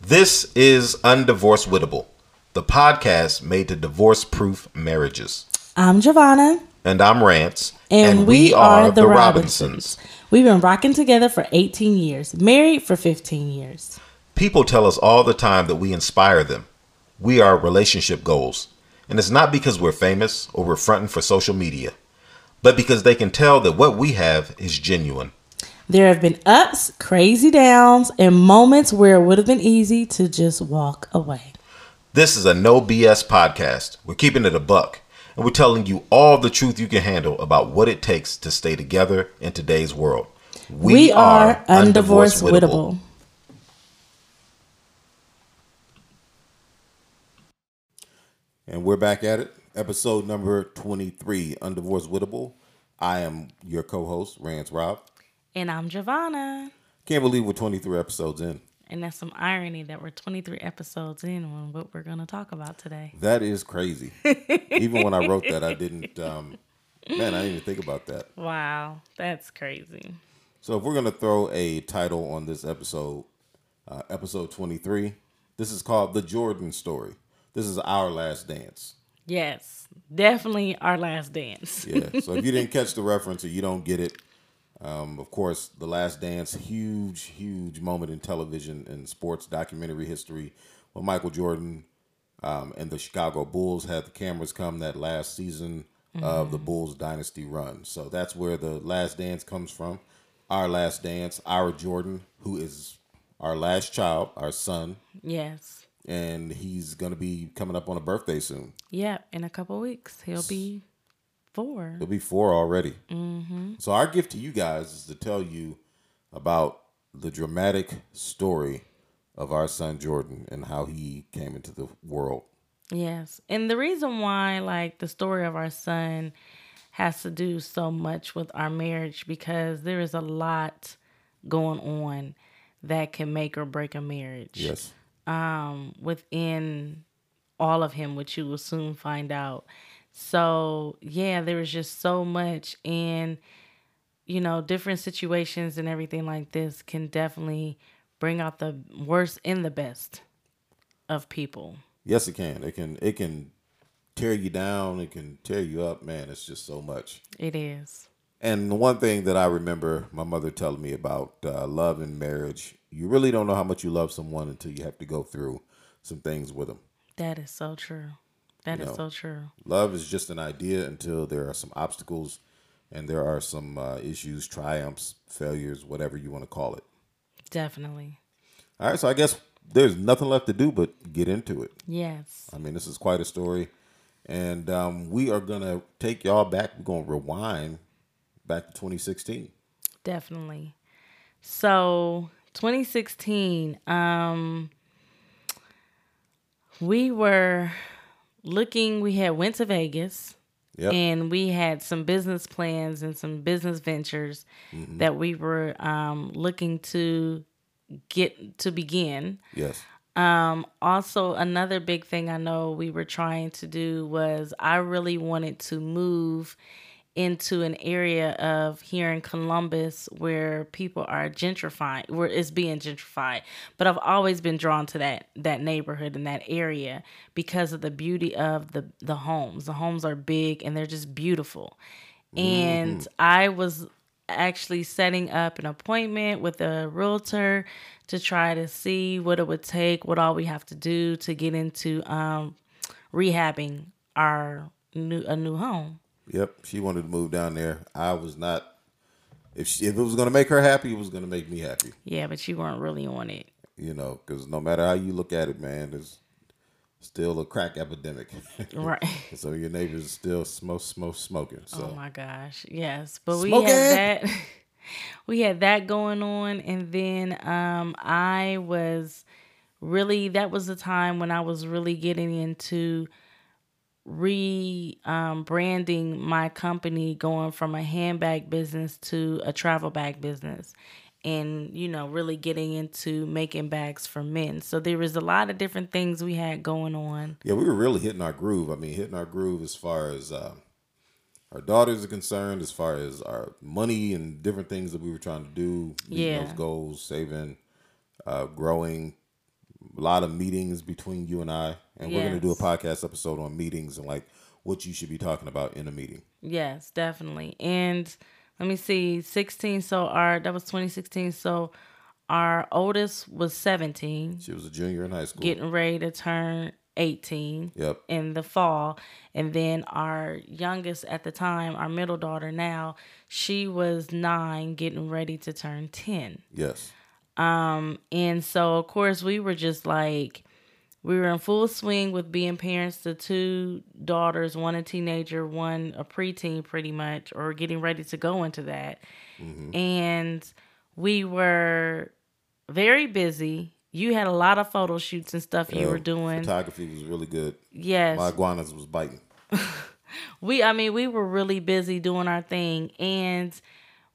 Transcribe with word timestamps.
This 0.00 0.50
is 0.54 0.94
Undivorce 1.02 1.66
Wittable, 1.66 2.06
the 2.52 2.62
podcast 2.62 3.42
made 3.42 3.68
to 3.68 3.76
divorce 3.76 4.24
proof 4.24 4.68
marriages. 4.74 5.46
I'm 5.76 6.00
Giovanna. 6.00 6.60
And 6.84 7.02
I'm 7.02 7.22
Rance. 7.22 7.72
And, 7.90 8.26
we, 8.26 8.54
are, 8.54 8.90
the, 8.90 9.06
Robinsons. 9.06 9.98
We've 10.30 10.44
been 10.44 10.60
rocking 10.60 10.94
together 10.94 11.28
for 11.28 11.46
18 11.52 11.98
years, 11.98 12.40
married 12.40 12.84
for 12.84 12.96
15 12.96 13.48
years. 13.50 13.98
People 14.34 14.64
tell 14.64 14.86
us 14.86 14.96
all 14.96 15.24
the 15.24 15.34
time 15.34 15.66
that 15.66 15.76
we 15.76 15.92
inspire 15.92 16.44
them. 16.44 16.66
We 17.18 17.40
are 17.40 17.58
relationship 17.58 18.22
goals. 18.22 18.68
And 19.08 19.18
it's 19.18 19.30
not 19.30 19.50
because 19.50 19.80
we're 19.80 19.92
famous 19.92 20.48
or 20.52 20.64
we're 20.64 20.76
fronting 20.76 21.08
for 21.08 21.20
social 21.20 21.54
media, 21.54 21.92
but 22.62 22.76
because 22.76 23.02
they 23.02 23.16
can 23.16 23.30
tell 23.30 23.60
that 23.60 23.72
what 23.72 23.96
we 23.96 24.12
have 24.12 24.54
is 24.58 24.78
genuine. 24.78 25.32
There 25.90 26.08
have 26.08 26.20
been 26.20 26.38
ups, 26.44 26.92
crazy 26.98 27.50
downs, 27.50 28.10
and 28.18 28.36
moments 28.36 28.92
where 28.92 29.14
it 29.14 29.22
would 29.22 29.38
have 29.38 29.46
been 29.46 29.60
easy 29.60 30.04
to 30.04 30.28
just 30.28 30.60
walk 30.60 31.08
away. 31.12 31.54
This 32.12 32.36
is 32.36 32.44
a 32.44 32.52
no 32.52 32.82
BS 32.82 33.26
podcast. 33.26 33.96
We're 34.04 34.14
keeping 34.14 34.44
it 34.44 34.54
a 34.54 34.60
buck, 34.60 35.00
and 35.34 35.46
we're 35.46 35.50
telling 35.50 35.86
you 35.86 36.04
all 36.10 36.36
the 36.36 36.50
truth 36.50 36.78
you 36.78 36.88
can 36.88 37.00
handle 37.00 37.40
about 37.40 37.70
what 37.70 37.88
it 37.88 38.02
takes 38.02 38.36
to 38.36 38.50
stay 38.50 38.76
together 38.76 39.30
in 39.40 39.52
today's 39.52 39.94
world. 39.94 40.26
We, 40.68 40.92
we 40.92 41.12
are, 41.12 41.56
are 41.56 41.64
Undivorced 41.64 42.42
Wittable. 42.42 42.98
And 48.66 48.84
we're 48.84 48.98
back 48.98 49.24
at 49.24 49.40
it. 49.40 49.54
Episode 49.74 50.26
number 50.26 50.64
23, 50.64 51.56
Undivorced 51.62 52.10
Wittable. 52.10 52.52
I 53.00 53.20
am 53.20 53.48
your 53.66 53.82
co 53.82 54.04
host, 54.04 54.36
Rance 54.38 54.70
Rob. 54.70 55.00
And 55.58 55.72
I'm 55.72 55.88
Giovanna. 55.88 56.70
Can't 57.04 57.20
believe 57.20 57.44
we're 57.44 57.52
23 57.52 57.98
episodes 57.98 58.40
in. 58.40 58.60
And 58.86 59.02
that's 59.02 59.16
some 59.16 59.32
irony 59.34 59.82
that 59.82 60.00
we're 60.00 60.10
23 60.10 60.58
episodes 60.58 61.24
in 61.24 61.44
on 61.44 61.72
what 61.72 61.92
we're 61.92 62.04
going 62.04 62.18
to 62.18 62.26
talk 62.26 62.52
about 62.52 62.78
today. 62.78 63.12
That 63.20 63.42
is 63.42 63.64
crazy. 63.64 64.12
even 64.70 65.02
when 65.02 65.14
I 65.14 65.26
wrote 65.26 65.42
that, 65.50 65.64
I 65.64 65.74
didn't, 65.74 66.16
um, 66.20 66.58
man, 67.10 67.34
I 67.34 67.42
didn't 67.42 67.56
even 67.56 67.60
think 67.62 67.80
about 67.80 68.06
that. 68.06 68.28
Wow, 68.36 69.00
that's 69.16 69.50
crazy. 69.50 70.14
So 70.60 70.76
if 70.76 70.84
we're 70.84 70.92
going 70.92 71.06
to 71.06 71.10
throw 71.10 71.50
a 71.50 71.80
title 71.80 72.30
on 72.30 72.46
this 72.46 72.64
episode, 72.64 73.24
uh, 73.88 74.02
episode 74.08 74.52
23, 74.52 75.12
this 75.56 75.72
is 75.72 75.82
called 75.82 76.14
The 76.14 76.22
Jordan 76.22 76.70
Story. 76.70 77.16
This 77.54 77.66
is 77.66 77.80
our 77.80 78.10
last 78.10 78.46
dance. 78.46 78.94
Yes, 79.26 79.88
definitely 80.14 80.76
our 80.76 80.96
last 80.96 81.32
dance. 81.32 81.84
yeah. 81.84 82.20
So 82.20 82.34
if 82.34 82.44
you 82.44 82.52
didn't 82.52 82.70
catch 82.70 82.94
the 82.94 83.02
reference 83.02 83.44
or 83.44 83.48
you 83.48 83.60
don't 83.60 83.84
get 83.84 83.98
it, 83.98 84.22
um, 84.80 85.18
of 85.18 85.30
course, 85.30 85.68
The 85.78 85.86
Last 85.86 86.20
Dance, 86.20 86.54
huge, 86.54 87.22
huge 87.22 87.80
moment 87.80 88.12
in 88.12 88.20
television 88.20 88.86
and 88.88 89.08
sports 89.08 89.46
documentary 89.46 90.06
history 90.06 90.52
when 90.92 91.04
Michael 91.04 91.30
Jordan 91.30 91.84
um, 92.42 92.72
and 92.76 92.90
the 92.90 92.98
Chicago 92.98 93.44
Bulls 93.44 93.84
had 93.84 94.06
the 94.06 94.10
cameras 94.10 94.52
come 94.52 94.78
that 94.78 94.94
last 94.94 95.34
season 95.34 95.84
mm-hmm. 96.14 96.24
of 96.24 96.52
the 96.52 96.58
Bulls 96.58 96.94
dynasty 96.94 97.44
run. 97.44 97.84
So 97.84 98.08
that's 98.08 98.36
where 98.36 98.56
The 98.56 98.78
Last 98.78 99.18
Dance 99.18 99.42
comes 99.42 99.70
from. 99.70 99.98
Our 100.50 100.66
last 100.66 101.02
dance, 101.02 101.42
our 101.44 101.72
Jordan, 101.72 102.22
who 102.40 102.56
is 102.56 102.96
our 103.38 103.54
last 103.54 103.92
child, 103.92 104.30
our 104.34 104.50
son. 104.50 104.96
Yes. 105.22 105.84
And 106.06 106.50
he's 106.50 106.94
going 106.94 107.12
to 107.12 107.18
be 107.18 107.50
coming 107.54 107.76
up 107.76 107.90
on 107.90 107.98
a 107.98 108.00
birthday 108.00 108.40
soon. 108.40 108.72
Yeah, 108.90 109.18
in 109.30 109.44
a 109.44 109.50
couple 109.50 109.78
weeks. 109.78 110.22
He'll 110.22 110.42
be 110.44 110.84
four. 111.64 111.92
It'll 111.96 112.06
be 112.06 112.18
four 112.18 112.54
already. 112.54 112.94
Mm-hmm. 113.10 113.74
So 113.78 113.92
our 113.92 114.06
gift 114.06 114.32
to 114.32 114.38
you 114.38 114.52
guys 114.52 114.92
is 114.92 115.06
to 115.06 115.14
tell 115.14 115.42
you 115.42 115.78
about 116.32 116.82
the 117.12 117.30
dramatic 117.30 117.90
story 118.12 118.82
of 119.36 119.52
our 119.52 119.66
son 119.66 119.98
Jordan 119.98 120.46
and 120.52 120.66
how 120.66 120.84
he 120.84 121.26
came 121.32 121.56
into 121.56 121.72
the 121.74 121.88
world. 122.06 122.44
Yes. 122.92 123.40
And 123.48 123.70
the 123.70 123.76
reason 123.76 124.20
why 124.20 124.60
like 124.60 124.98
the 124.98 125.08
story 125.08 125.44
of 125.46 125.56
our 125.56 125.70
son 125.70 126.32
has 126.92 127.22
to 127.22 127.30
do 127.30 127.60
so 127.60 127.90
much 127.90 128.34
with 128.34 128.50
our 128.54 128.70
marriage 128.70 129.26
because 129.26 129.82
there 129.82 130.00
is 130.00 130.14
a 130.14 130.20
lot 130.20 130.96
going 131.48 131.80
on 131.80 132.34
that 132.82 133.12
can 133.12 133.32
make 133.32 133.58
or 133.58 133.64
break 133.64 133.94
a 133.94 134.00
marriage. 134.00 134.60
Yes. 134.60 134.92
Um 135.26 135.94
within 136.00 137.04
all 137.60 137.82
of 137.82 137.94
him 137.94 138.14
which 138.14 138.36
you 138.36 138.46
will 138.46 138.58
soon 138.58 138.94
find 138.94 139.32
out. 139.32 139.66
So, 140.20 140.96
yeah, 141.00 141.42
there 141.42 141.56
was 141.56 141.70
just 141.70 142.00
so 142.00 142.24
much. 142.24 142.76
And, 142.84 143.38
you 144.26 144.40
know, 144.40 144.60
different 144.60 144.98
situations 144.98 145.78
and 145.78 145.88
everything 145.88 146.26
like 146.26 146.50
this 146.50 146.82
can 146.82 147.06
definitely 147.06 147.78
bring 148.18 148.40
out 148.40 148.58
the 148.58 148.76
worst 149.06 149.38
and 149.44 149.64
the 149.64 149.70
best 149.70 150.22
of 151.08 151.28
people. 151.28 151.76
Yes, 152.04 152.26
it 152.26 152.32
can. 152.32 152.64
It 152.64 152.72
can, 152.72 152.98
it 153.00 153.12
can 153.12 153.52
tear 154.16 154.32
you 154.32 154.50
down. 154.50 154.98
It 154.98 155.12
can 155.12 155.38
tear 155.44 155.60
you 155.60 155.84
up. 155.84 156.02
Man, 156.02 156.30
it's 156.30 156.44
just 156.44 156.66
so 156.66 156.82
much. 156.82 157.22
It 157.38 157.54
is. 157.54 158.08
And 158.40 158.72
the 158.72 158.74
one 158.74 158.98
thing 158.98 159.22
that 159.22 159.36
I 159.36 159.46
remember 159.46 160.08
my 160.10 160.24
mother 160.24 160.50
telling 160.50 160.82
me 160.82 160.92
about 160.92 161.36
uh, 161.44 161.64
love 161.68 162.00
and 162.00 162.18
marriage, 162.18 162.74
you 162.90 163.06
really 163.06 163.30
don't 163.30 163.46
know 163.46 163.54
how 163.54 163.62
much 163.62 163.84
you 163.84 163.90
love 163.90 164.10
someone 164.10 164.48
until 164.48 164.72
you 164.72 164.82
have 164.82 164.98
to 164.98 165.06
go 165.06 165.22
through 165.22 165.62
some 166.02 166.18
things 166.18 166.52
with 166.52 166.66
them. 166.66 166.80
That 167.16 167.38
is 167.38 167.52
so 167.52 167.76
true. 167.76 168.10
That 168.68 168.78
you 168.78 168.84
is 168.84 168.90
know, 168.98 169.08
so 169.08 169.10
true. 169.10 169.50
Love 169.64 169.94
is 169.94 170.06
just 170.06 170.28
an 170.28 170.38
idea 170.38 170.86
until 170.86 171.26
there 171.26 171.48
are 171.48 171.54
some 171.54 171.72
obstacles 171.74 172.40
and 172.92 173.08
there 173.08 173.24
are 173.24 173.40
some 173.40 173.78
uh, 173.78 173.96
issues, 173.96 174.46
triumphs, 174.46 175.14
failures, 175.26 175.86
whatever 175.86 176.18
you 176.18 176.30
want 176.30 176.42
to 176.44 176.48
call 176.48 176.74
it. 176.74 176.84
Definitely. 177.50 178.18
All 178.78 178.90
right, 178.90 178.98
so 178.98 179.08
I 179.08 179.14
guess 179.14 179.40
there's 179.72 179.96
nothing 179.96 180.28
left 180.28 180.46
to 180.46 180.52
do 180.52 180.70
but 180.70 181.12
get 181.12 181.28
into 181.28 181.62
it. 181.62 181.70
Yes. 181.86 182.48
I 182.52 182.58
mean, 182.58 182.74
this 182.74 182.86
is 182.86 182.98
quite 182.98 183.20
a 183.20 183.24
story. 183.24 183.68
And 184.26 184.68
um, 184.68 185.10
we 185.10 185.30
are 185.30 185.40
going 185.40 185.62
to 185.62 185.80
take 185.98 186.24
y'all 186.24 186.44
back. 186.44 186.72
We're 186.76 186.84
going 186.84 187.06
to 187.06 187.10
rewind 187.10 187.78
back 188.46 188.66
to 188.66 188.72
2016. 188.72 189.48
Definitely. 190.04 190.74
So, 191.40 192.28
2016, 192.52 193.78
um, 193.86 194.68
we 196.80 197.10
were 197.10 197.72
looking, 198.42 199.00
we 199.00 199.14
had 199.14 199.30
went 199.30 199.56
to 199.56 199.64
Vegas. 199.64 200.34
Yep. 200.76 200.92
And 200.92 201.30
we 201.30 201.48
had 201.48 201.82
some 201.82 202.04
business 202.04 202.46
plans 202.46 203.02
and 203.02 203.18
some 203.18 203.40
business 203.40 203.80
ventures 203.80 204.46
mm-hmm. 204.72 204.98
that 204.98 205.16
we 205.16 205.34
were 205.34 205.74
um, 205.80 206.30
looking 206.34 206.78
to 206.80 207.44
get 208.08 208.58
to 208.58 208.70
begin. 208.70 209.40
Yes. 209.54 209.82
Um, 210.14 210.66
also, 210.82 211.34
another 211.34 211.80
big 211.80 212.04
thing 212.04 212.28
I 212.28 212.38
know 212.38 212.72
we 212.72 212.90
were 212.90 213.04
trying 213.04 213.50
to 213.52 213.66
do 213.66 214.06
was 214.06 214.54
I 214.58 214.76
really 214.76 215.18
wanted 215.18 215.58
to 215.60 215.80
move 215.80 216.56
into 217.18 217.62
an 217.62 217.74
area 217.80 218.30
of 218.34 218.80
here 218.80 219.12
in 219.12 219.20
Columbus 219.20 220.08
where 220.18 220.66
people 220.66 221.04
are 221.08 221.28
gentrifying, 221.28 222.08
where 222.08 222.28
it's 222.28 222.52
being 222.52 222.78
gentrified. 222.78 223.40
But 223.76 223.88
I've 223.88 223.98
always 223.98 224.40
been 224.40 224.56
drawn 224.56 224.86
to 224.86 224.98
that 224.98 225.26
that 225.34 225.60
neighborhood 225.60 226.14
and 226.14 226.28
that 226.28 226.42
area 226.46 227.02
because 227.34 227.72
of 227.72 227.80
the 227.80 227.90
beauty 227.90 228.36
of 228.36 228.70
the 228.70 228.84
the 229.00 229.16
homes. 229.16 229.64
The 229.64 229.72
homes 229.72 230.04
are 230.04 230.14
big 230.14 230.62
and 230.62 230.76
they're 230.76 230.86
just 230.86 231.12
beautiful. 231.12 231.76
Mm-hmm. 232.36 232.46
And 232.46 233.08
I 233.18 233.48
was 233.48 233.88
actually 234.28 234.84
setting 234.84 235.28
up 235.32 235.58
an 235.58 235.66
appointment 235.66 236.40
with 236.40 236.60
a 236.60 236.86
realtor 236.86 237.64
to 238.06 238.20
try 238.20 238.54
to 238.54 238.68
see 238.68 239.18
what 239.18 239.40
it 239.40 239.48
would 239.48 239.64
take, 239.64 240.04
what 240.04 240.20
all 240.20 240.36
we 240.36 240.44
have 240.44 240.64
to 240.66 240.76
do 240.76 241.16
to 241.16 241.34
get 241.34 241.52
into 241.52 242.00
um, 242.08 242.54
rehabbing 243.12 243.86
our 244.14 244.70
new 244.94 245.24
a 245.26 245.34
new 245.34 245.56
home. 245.56 245.98
Yep, 246.30 246.64
she 246.64 246.80
wanted 246.80 247.02
to 247.02 247.08
move 247.08 247.30
down 247.30 247.54
there. 247.54 247.80
I 247.94 248.12
was 248.12 248.36
not. 248.36 248.76
If 249.54 249.66
she, 249.66 249.86
if 249.86 249.96
it 249.96 250.02
was 250.02 250.14
going 250.14 250.26
to 250.26 250.32
make 250.32 250.48
her 250.48 250.60
happy, 250.60 250.92
it 250.92 250.98
was 250.98 251.08
going 251.08 251.24
to 251.24 251.28
make 251.28 251.48
me 251.48 251.58
happy. 251.58 251.92
Yeah, 252.04 252.26
but 252.26 252.46
you 252.46 252.56
weren't 252.56 252.80
really 252.80 253.06
on 253.06 253.30
it. 253.30 253.46
You 253.76 253.94
know, 253.94 254.20
because 254.24 254.46
no 254.46 254.60
matter 254.60 254.84
how 254.84 254.92
you 254.92 255.12
look 255.12 255.32
at 255.32 255.48
it, 255.48 255.60
man, 255.60 255.92
there's 255.92 256.18
still 257.00 257.40
a 257.40 257.44
crack 257.44 257.76
epidemic. 257.76 258.28
Right. 258.74 259.02
so 259.34 259.52
your 259.52 259.70
neighbors 259.70 260.04
are 260.04 260.08
still 260.08 260.44
smoke, 260.44 260.82
smoke, 260.82 261.16
smoking. 261.16 261.62
So. 261.66 261.90
Oh 261.90 261.94
my 261.94 262.10
gosh, 262.10 262.66
yes, 262.68 263.18
but 263.24 263.38
we 263.38 263.50
had 263.50 263.64
that. 263.64 264.30
we 265.26 265.40
had 265.40 265.60
that 265.60 265.86
going 265.86 266.22
on, 266.22 266.60
and 266.60 266.92
then 266.92 267.38
um, 267.46 267.94
I 267.98 268.58
was 268.60 269.24
really 269.80 270.28
that 270.28 270.50
was 270.50 270.66
the 270.66 270.76
time 270.76 271.18
when 271.18 271.30
I 271.30 271.40
was 271.40 271.66
really 271.66 271.94
getting 271.94 272.34
into 272.34 273.06
rebranding 274.08 276.12
um, 276.12 276.20
my 276.20 276.48
company 276.48 277.14
going 277.14 277.52
from 277.52 277.74
a 277.74 277.82
handbag 277.82 278.48
business 278.48 278.96
to 278.98 279.40
a 279.44 279.52
travel 279.52 279.90
bag 279.90 280.20
business 280.20 280.72
and 281.24 281.76
you 281.76 281.88
know 281.88 282.08
really 282.08 282.36
getting 282.36 282.72
into 282.72 283.26
making 283.26 283.68
bags 283.68 284.06
for 284.06 284.22
men. 284.22 284.60
So 284.60 284.80
there 284.80 284.98
was 284.98 285.16
a 285.16 285.20
lot 285.20 285.50
of 285.50 285.58
different 285.58 285.90
things 285.90 286.22
we 286.22 286.34
had 286.34 286.62
going 286.62 286.94
on. 286.94 287.38
Yeah 287.44 287.54
we 287.54 287.64
were 287.64 287.74
really 287.74 288.00
hitting 288.00 288.22
our 288.22 288.32
groove. 288.32 288.70
I 288.70 288.76
mean 288.76 288.94
hitting 288.94 289.14
our 289.14 289.26
groove 289.26 289.62
as 289.62 289.74
far 289.74 290.10
as 290.10 290.32
uh, 290.32 290.54
our 291.52 291.60
daughters 291.60 292.04
are 292.04 292.08
concerned 292.08 292.62
as 292.62 292.70
far 292.70 292.94
as 292.94 293.20
our 293.22 293.54
money 293.60 294.14
and 294.14 294.42
different 294.42 294.68
things 294.68 294.92
that 294.92 295.00
we 295.00 295.10
were 295.10 295.18
trying 295.18 295.44
to 295.44 295.50
do 295.50 295.96
yeah 296.08 296.44
those 296.44 296.52
goals 296.52 297.02
saving 297.02 297.56
uh, 298.26 298.46
growing 298.46 299.14
a 299.96 300.00
lot 300.00 300.22
of 300.22 300.34
meetings 300.34 300.82
between 300.82 301.26
you 301.26 301.40
and 301.40 301.50
I, 301.50 301.76
and 301.98 302.12
we're 302.12 302.22
gonna 302.22 302.40
do 302.40 302.52
a 302.52 302.56
podcast 302.56 303.04
episode 303.04 303.38
on 303.38 303.56
meetings 303.56 303.98
and 303.98 304.06
like 304.06 304.26
what 304.62 304.84
you 304.84 304.92
should 304.92 305.08
be 305.08 305.18
talking 305.18 305.48
about 305.48 305.74
in 305.74 305.88
a 305.88 305.92
meeting. 305.92 306.22
Yes, 306.40 306.90
definitely. 306.90 307.56
And 307.58 308.14
let 308.58 308.68
me 308.68 308.76
see, 308.76 309.20
16. 309.20 309.82
So 309.82 310.06
our 310.06 310.40
that 310.40 310.52
was 310.52 310.64
2016. 310.64 311.32
So 311.32 311.72
our 312.28 312.68
oldest 312.70 313.28
was 313.32 313.54
17, 313.54 314.40
She 314.40 314.52
was 314.52 314.66
a 314.66 314.70
junior 314.70 315.04
in 315.04 315.12
high 315.12 315.24
school. 315.24 315.40
getting 315.40 315.70
ready 315.70 315.98
to 316.00 316.10
turn 316.10 316.72
18 316.98 317.72
yep. 317.74 318.00
in 318.08 318.34
the 318.34 318.42
fall. 318.42 318.98
And 319.34 319.52
then 319.52 319.84
our 319.84 320.38
youngest 320.46 321.04
at 321.06 321.24
the 321.24 321.32
time, 321.32 321.74
our 321.76 321.88
middle 321.88 322.18
daughter 322.18 322.52
now, 322.52 322.96
she 323.28 323.66
was 323.66 324.12
nine, 324.12 324.74
getting 324.74 325.08
ready 325.08 325.38
to 325.38 325.52
turn 325.52 325.88
10. 325.88 326.42
Yes. 326.52 326.92
Um, 327.38 327.98
and 328.10 328.44
so, 328.44 328.76
of 328.76 328.88
course, 328.88 329.22
we 329.22 329.40
were 329.40 329.54
just 329.54 329.86
like, 329.86 330.44
we 331.08 331.18
were 331.18 331.28
in 331.28 331.38
full 331.38 331.66
swing 331.68 332.12
with 332.12 332.30
being 332.30 332.58
parents 332.58 332.98
to 332.98 333.14
two 333.14 333.82
daughters, 334.04 334.58
one 334.58 334.74
a 334.74 334.82
teenager, 334.82 335.46
one 335.46 335.94
a 335.96 336.04
preteen, 336.04 336.62
pretty 336.62 336.92
much, 336.92 337.32
or 337.34 337.54
getting 337.54 337.80
ready 337.80 338.04
to 338.04 338.18
go 338.18 338.44
into 338.44 338.64
that. 338.64 338.98
And 339.72 340.44
we 340.96 341.24
were 341.24 342.12
very 342.68 343.06
busy. 343.06 343.72
You 343.90 344.12
had 344.12 344.26
a 344.26 344.32
lot 344.32 344.58
of 344.58 344.70
photo 344.70 344.98
shoots 344.98 345.32
and 345.32 345.42
stuff 345.42 345.72
you 345.72 345.88
were 345.88 345.98
doing. 345.98 346.42
Photography 346.42 346.86
was 346.90 347.04
really 347.04 347.26
good. 347.26 347.56
Yes. 347.72 348.18
My 348.18 348.28
iguanas 348.28 348.74
was 348.74 348.84
biting. 348.84 349.22
we 350.42 350.62
i 350.62 350.72
mean 350.74 350.92
we 350.92 351.06
were 351.06 351.26
really 351.26 351.60
busy 351.60 352.00
doing 352.00 352.28
our 352.28 352.42
thing 352.42 352.90
and 352.98 353.60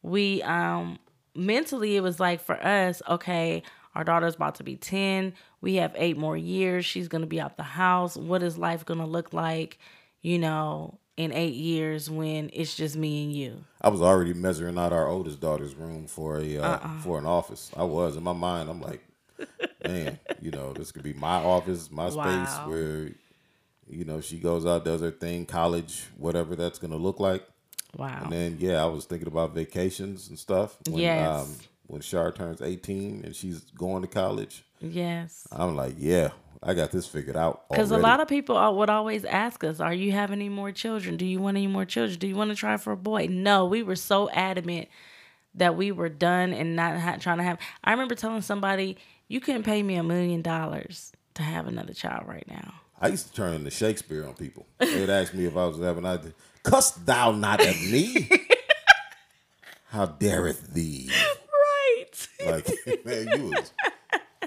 we 0.03 0.41
um 0.43 0.99
mentally 1.35 1.95
it 1.95 2.01
was 2.01 2.19
like 2.19 2.39
for 2.39 2.55
us 2.63 3.01
okay 3.07 3.63
our 3.95 4.03
daughter's 4.03 4.35
about 4.35 4.55
to 4.55 4.63
be 4.63 4.75
10 4.75 5.33
we 5.63 5.75
have 5.75 5.93
eight 5.95 6.17
more 6.17 6.35
years 6.37 6.85
she's 6.85 7.07
going 7.07 7.21
to 7.21 7.27
be 7.27 7.39
out 7.41 7.55
the 7.57 7.63
house 7.63 8.15
what 8.17 8.43
is 8.43 8.57
life 8.57 8.85
going 8.85 8.99
to 8.99 9.05
look 9.05 9.33
like 9.33 9.79
you 10.21 10.37
know 10.37 10.99
in 11.17 11.31
eight 11.31 11.53
years 11.53 12.09
when 12.09 12.49
it's 12.53 12.75
just 12.75 12.95
me 12.95 13.23
and 13.23 13.33
you 13.33 13.63
I 13.81 13.89
was 13.89 14.01
already 14.01 14.33
measuring 14.33 14.77
out 14.77 14.91
our 14.93 15.07
oldest 15.07 15.39
daughter's 15.39 15.75
room 15.75 16.07
for 16.07 16.37
a 16.39 16.57
uh, 16.57 16.67
Uh-uh. 16.75 16.99
for 17.01 17.17
an 17.19 17.25
office. 17.25 17.69
I 17.75 17.83
was 17.83 18.15
in 18.15 18.23
my 18.23 18.31
mind. 18.33 18.69
I'm 18.69 18.79
like, 18.81 19.01
man, 19.85 20.17
you 20.41 20.51
know, 20.51 20.71
this 20.73 20.91
could 20.91 21.03
be 21.03 21.13
my 21.13 21.35
office, 21.43 21.91
my 21.91 22.09
space 22.09 22.57
Wow. 22.59 22.69
where, 22.69 23.09
you 23.89 24.05
know, 24.05 24.21
she 24.21 24.39
goes 24.39 24.65
out, 24.65 24.85
does 24.85 25.01
her 25.01 25.11
thing, 25.11 25.45
college, 25.45 26.05
whatever 26.17 26.55
that's 26.55 26.79
gonna 26.79 26.95
look 26.97 27.19
like. 27.19 27.45
wow 27.97 28.21
And 28.23 28.31
then 28.31 28.57
yeah, 28.59 28.81
I 28.81 28.85
was 28.85 29.05
thinking 29.05 29.27
about 29.27 29.53
vacations 29.53 30.29
and 30.29 30.39
stuff. 30.39 30.77
When, 30.89 31.01
Yes. 31.01 31.41
Um, 31.41 31.55
when 31.87 32.01
Shar 32.01 32.31
turns 32.31 32.61
18 32.61 33.23
and 33.25 33.35
she's 33.35 33.59
going 33.75 34.01
to 34.01 34.07
college, 34.07 34.63
yes 34.83 35.47
I'm 35.51 35.75
like, 35.75 35.95
yeah, 35.97 36.29
I 36.61 36.73
got 36.73 36.91
this 36.91 37.05
figured 37.07 37.35
out. 37.37 37.67
Because 37.69 37.91
a 37.91 37.97
lot 37.97 38.19
of 38.19 38.27
people 38.27 38.55
are- 38.57 38.73
would 38.73 38.89
always 38.89 39.25
ask 39.25 39.63
us, 39.63 39.79
Are 39.79 39.93
you 39.93 40.11
having 40.11 40.39
any 40.39 40.49
more 40.49 40.71
children? 40.71 41.17
Do 41.17 41.25
you 41.25 41.39
want 41.39 41.57
any 41.57 41.67
more 41.67 41.85
children? 41.85 42.17
Do 42.19 42.27
you 42.27 42.35
want 42.35 42.51
to 42.51 42.55
try 42.55 42.77
for 42.77 42.91
a 42.93 42.97
boy? 42.97 43.27
No, 43.29 43.65
we 43.65 43.83
were 43.83 43.95
so 43.95 44.29
adamant 44.31 44.87
that 45.55 45.75
we 45.75 45.91
were 45.91 46.09
done 46.09 46.53
and 46.53 46.75
not 46.75 46.97
ha- 46.99 47.17
trying 47.19 47.37
to 47.37 47.43
have. 47.43 47.59
I 47.83 47.91
remember 47.91 48.15
telling 48.15 48.41
somebody, 48.41 48.97
You 49.27 49.39
couldn't 49.39 49.63
pay 49.63 49.83
me 49.83 49.95
a 49.95 50.03
million 50.03 50.41
dollars 50.41 51.11
to 51.35 51.43
have 51.43 51.67
another 51.67 51.93
child 51.93 52.27
right 52.27 52.47
now. 52.47 52.73
I 53.01 53.07
used 53.09 53.27
to 53.27 53.33
turn 53.33 53.53
into 53.53 53.69
Shakespeare 53.71 54.25
on 54.25 54.33
people. 54.35 54.65
They'd 54.79 55.09
ask 55.09 55.33
me 55.33 55.45
if 55.45 55.57
I 55.57 55.65
was 55.65 55.77
having 55.79 56.05
I 56.05 56.19
cuss 56.63 56.91
thou 56.91 57.31
not 57.31 57.59
at 57.59 57.75
me. 57.81 58.29
How 59.87 60.05
dareth 60.07 60.73
thee? 60.73 61.09
Right. 61.11 62.27
Like 62.45 62.67
man, 63.05 63.27
you 63.37 63.49
was 63.49 63.73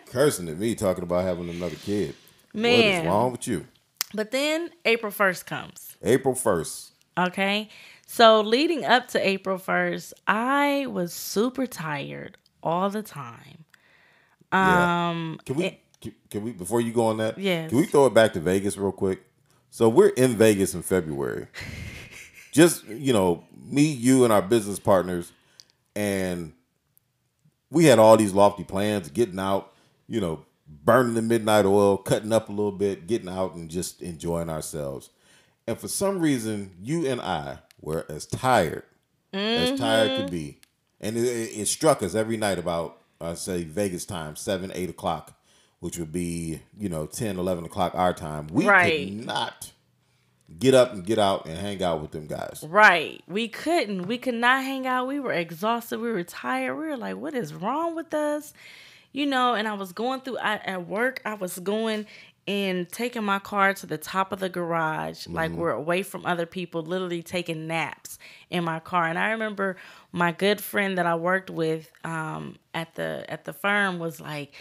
cursing 0.07 0.49
at 0.49 0.59
me 0.59 0.75
talking 0.75 1.05
about 1.05 1.25
having 1.25 1.49
another 1.49 1.77
kid. 1.77 2.15
what 2.53 2.63
Man. 2.63 3.03
is 3.03 3.07
wrong 3.07 3.33
with 3.33 3.47
you? 3.47 3.67
But 4.15 4.31
then 4.31 4.71
April 4.85 5.13
1st 5.13 5.47
comes. 5.47 5.97
April 6.03 6.35
first. 6.35 6.93
Okay. 7.19 7.69
So 8.07 8.41
leading 8.41 8.85
up 8.85 9.09
to 9.09 9.29
April 9.29 9.59
1st, 9.59 10.13
I 10.27 10.87
was 10.87 11.13
super 11.13 11.67
tired 11.67 12.39
all 12.63 12.89
the 12.89 13.03
time. 13.03 13.65
Um, 14.53 15.41
can 15.45 15.57
we 15.57 15.81
can, 16.01 16.15
can 16.31 16.43
we 16.45 16.53
before 16.53 16.81
you 16.81 16.93
go 16.93 17.07
on 17.07 17.19
that? 17.19 17.39
Yeah. 17.39 17.69
Can 17.69 17.79
we 17.79 17.87
throw 17.87 18.07
it 18.07 18.15
back 18.15 18.33
to 18.35 18.41
Vegas 18.41 18.77
real 18.77 18.93
quick? 18.93 19.23
So 19.71 19.89
we're 19.89 20.09
in 20.11 20.37
Vegas 20.37 20.75
in 20.75 20.83
February. 20.83 21.49
Just 22.53 22.87
you 22.87 23.13
know, 23.13 23.45
me, 23.55 23.83
you, 23.83 24.25
and 24.25 24.33
our 24.33 24.41
business 24.41 24.79
partners, 24.79 25.33
and 25.95 26.53
we 27.71 27.85
had 27.85 27.99
all 27.99 28.17
these 28.17 28.33
lofty 28.33 28.65
plans, 28.65 29.11
getting 29.11 29.39
out, 29.39 29.73
you 30.09 30.21
know, 30.21 30.45
burning 30.69 31.15
the 31.15 31.23
midnight 31.23 31.65
oil, 31.65 31.97
cutting 31.97 32.33
up 32.33 32.49
a 32.49 32.53
little 32.53 32.73
bit, 32.73 33.07
getting 33.07 33.29
out 33.29 33.55
and 33.55 33.69
just 33.71 34.03
enjoying 34.03 34.51
ourselves. 34.51 35.11
And 35.67 35.79
for 35.79 35.89
some 35.89 36.21
reason, 36.21 36.73
you 36.83 37.07
and 37.07 37.21
I 37.21 37.59
were 37.81 38.07
as 38.09 38.27
tired 38.27 38.85
as 39.33 39.79
tired 39.79 40.17
could 40.19 40.31
be, 40.31 40.61
and 41.01 41.17
it, 41.17 41.21
it, 41.21 41.69
struck 41.69 42.03
us 42.03 42.15
every 42.15 42.37
night 42.39 42.59
about 42.59 43.03
uh, 43.21 43.35
say 43.35 43.65
Vegas 43.65 44.05
time, 44.07 44.35
seven, 44.35 44.73
eight 44.75 44.89
o'clock, 44.89 45.39
which 45.81 45.99
would 45.99 46.13
be 46.13 46.61
you 46.79 46.89
know 46.89 47.07
10, 47.07 47.39
11 47.39 47.65
o'clock 47.65 47.93
our 47.95 48.15
time. 48.15 48.47
We 48.51 48.67
Right. 48.67 49.09
could 49.09 49.27
not 49.27 49.73
get 50.59 50.75
up 50.75 50.93
and 50.93 51.05
get 51.05 51.19
out 51.19 51.45
and 51.47 51.59
hang 51.59 51.83
out 51.83 52.01
with 52.01 52.13
them 52.13 52.27
guys. 52.27 52.65
Right. 52.67 53.23
We 53.27 53.49
couldn't. 53.49 54.07
We 54.07 54.17
could 54.17 54.35
not 54.35 54.65
hang 54.65 54.87
out. 54.87 55.07
We 55.07 55.21
were 55.21 55.33
exhausted. 55.33 55.99
We 56.01 56.11
were 56.13 56.25
tired. 56.25 56.77
We 56.77 56.87
were 56.87 56.97
like, 56.97 57.17
what 57.17 57.35
is 57.35 57.53
wrong 57.53 57.95
with 57.95 58.15
us? 58.15 58.55
You 59.17 59.25
know, 59.25 59.55
and 59.55 59.67
I 59.67 59.73
was 59.73 59.93
going 59.93 60.21
through 60.21 60.37
I, 60.37 60.57
at 60.57 60.87
work, 60.87 61.23
I 61.25 61.33
was 61.33 61.59
going 61.59 62.05
and 62.47 62.87
taking 62.87 63.25
my 63.25 63.39
car 63.39 63.73
to 63.73 63.87
the 63.87 63.97
top 63.97 64.31
of 64.31 64.41
the 64.41 64.51
garage, 64.51 65.27
like 65.27 65.53
we're 65.53 65.71
away 65.71 66.03
from 66.03 66.27
other 66.27 66.45
people, 66.45 66.83
literally 66.83 67.23
taking 67.23 67.67
naps 67.67 68.19
in 68.51 68.63
my 68.63 68.79
car. 68.79 69.07
And 69.07 69.19
I 69.19 69.31
remember 69.31 69.79
my 70.13 70.33
good 70.33 70.61
friend 70.61 70.99
that 70.99 71.07
I 71.07 71.15
worked 71.15 71.49
with 71.49 71.91
um, 72.05 72.57
at 72.75 72.95
the 72.95 73.25
at 73.27 73.47
the 73.47 73.55
firm 73.55 73.99
was 73.99 74.21
like, 74.21 74.53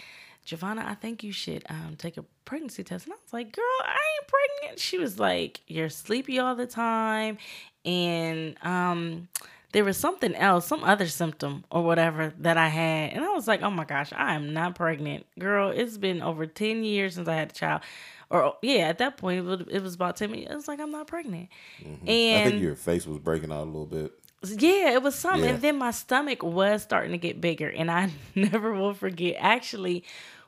Giovanna, 0.46 0.86
I 0.88 0.94
think 0.94 1.22
you 1.22 1.32
should 1.32 1.62
um, 1.68 1.96
take 1.98 2.16
a 2.16 2.24
pregnancy 2.46 2.82
test. 2.82 3.04
And 3.04 3.12
I 3.12 3.16
was 3.22 3.34
like, 3.34 3.52
girl, 3.52 3.64
I 3.82 3.90
ain't 3.92 4.26
pregnant. 4.26 4.80
She 4.80 4.96
was 4.96 5.18
like, 5.18 5.60
you're 5.66 5.90
sleepy 5.90 6.38
all 6.38 6.54
the 6.54 6.66
time. 6.66 7.36
And 7.84 8.56
um, 8.64 9.28
there 9.76 9.84
was 9.84 9.98
something 9.98 10.34
else, 10.34 10.66
some 10.66 10.82
other 10.84 11.06
symptom 11.06 11.62
or 11.70 11.84
whatever 11.84 12.32
that 12.38 12.56
I 12.56 12.68
had. 12.68 13.12
And 13.12 13.22
I 13.22 13.28
was 13.34 13.46
like, 13.46 13.60
oh 13.60 13.68
my 13.68 13.84
gosh, 13.84 14.10
I 14.10 14.32
am 14.32 14.54
not 14.54 14.74
pregnant. 14.74 15.26
Girl, 15.38 15.68
it's 15.68 15.98
been 15.98 16.22
over 16.22 16.46
10 16.46 16.82
years 16.82 17.16
since 17.16 17.28
I 17.28 17.34
had 17.34 17.50
a 17.50 17.52
child. 17.52 17.82
Or, 18.30 18.56
yeah, 18.62 18.88
at 18.88 18.96
that 18.98 19.18
point, 19.18 19.46
it 19.70 19.82
was- 19.82 19.94
about 19.94 20.16
10 20.16 20.32
years. 20.32 20.48
It 20.50 20.54
was 20.54 20.66
like, 20.66 20.80
I'm 20.80 20.90
not 20.92 21.06
pregnant. 21.08 21.50
I 21.84 22.10
And 22.10 22.46
I 22.46 22.50
think 22.52 22.62
your 22.62 22.74
face 22.74 23.06
was 23.06 23.18
breaking 23.18 23.52
out 23.52 23.64
a 23.64 23.70
little 23.70 23.84
bit. 23.84 24.12
yeah, 24.44 24.94
it 24.94 25.02
was 25.02 25.14
something. 25.14 25.44
Yeah. 25.44 25.50
And 25.50 25.60
then 25.60 25.76
my 25.76 25.90
stomach 25.90 26.42
was 26.42 26.82
starting 26.82 27.12
to 27.12 27.18
get 27.18 27.42
bigger. 27.42 27.68
And 27.68 27.90
I 27.90 28.10
never 28.34 28.72
will 28.72 28.94
forget 28.94 29.36
actually 29.38 30.04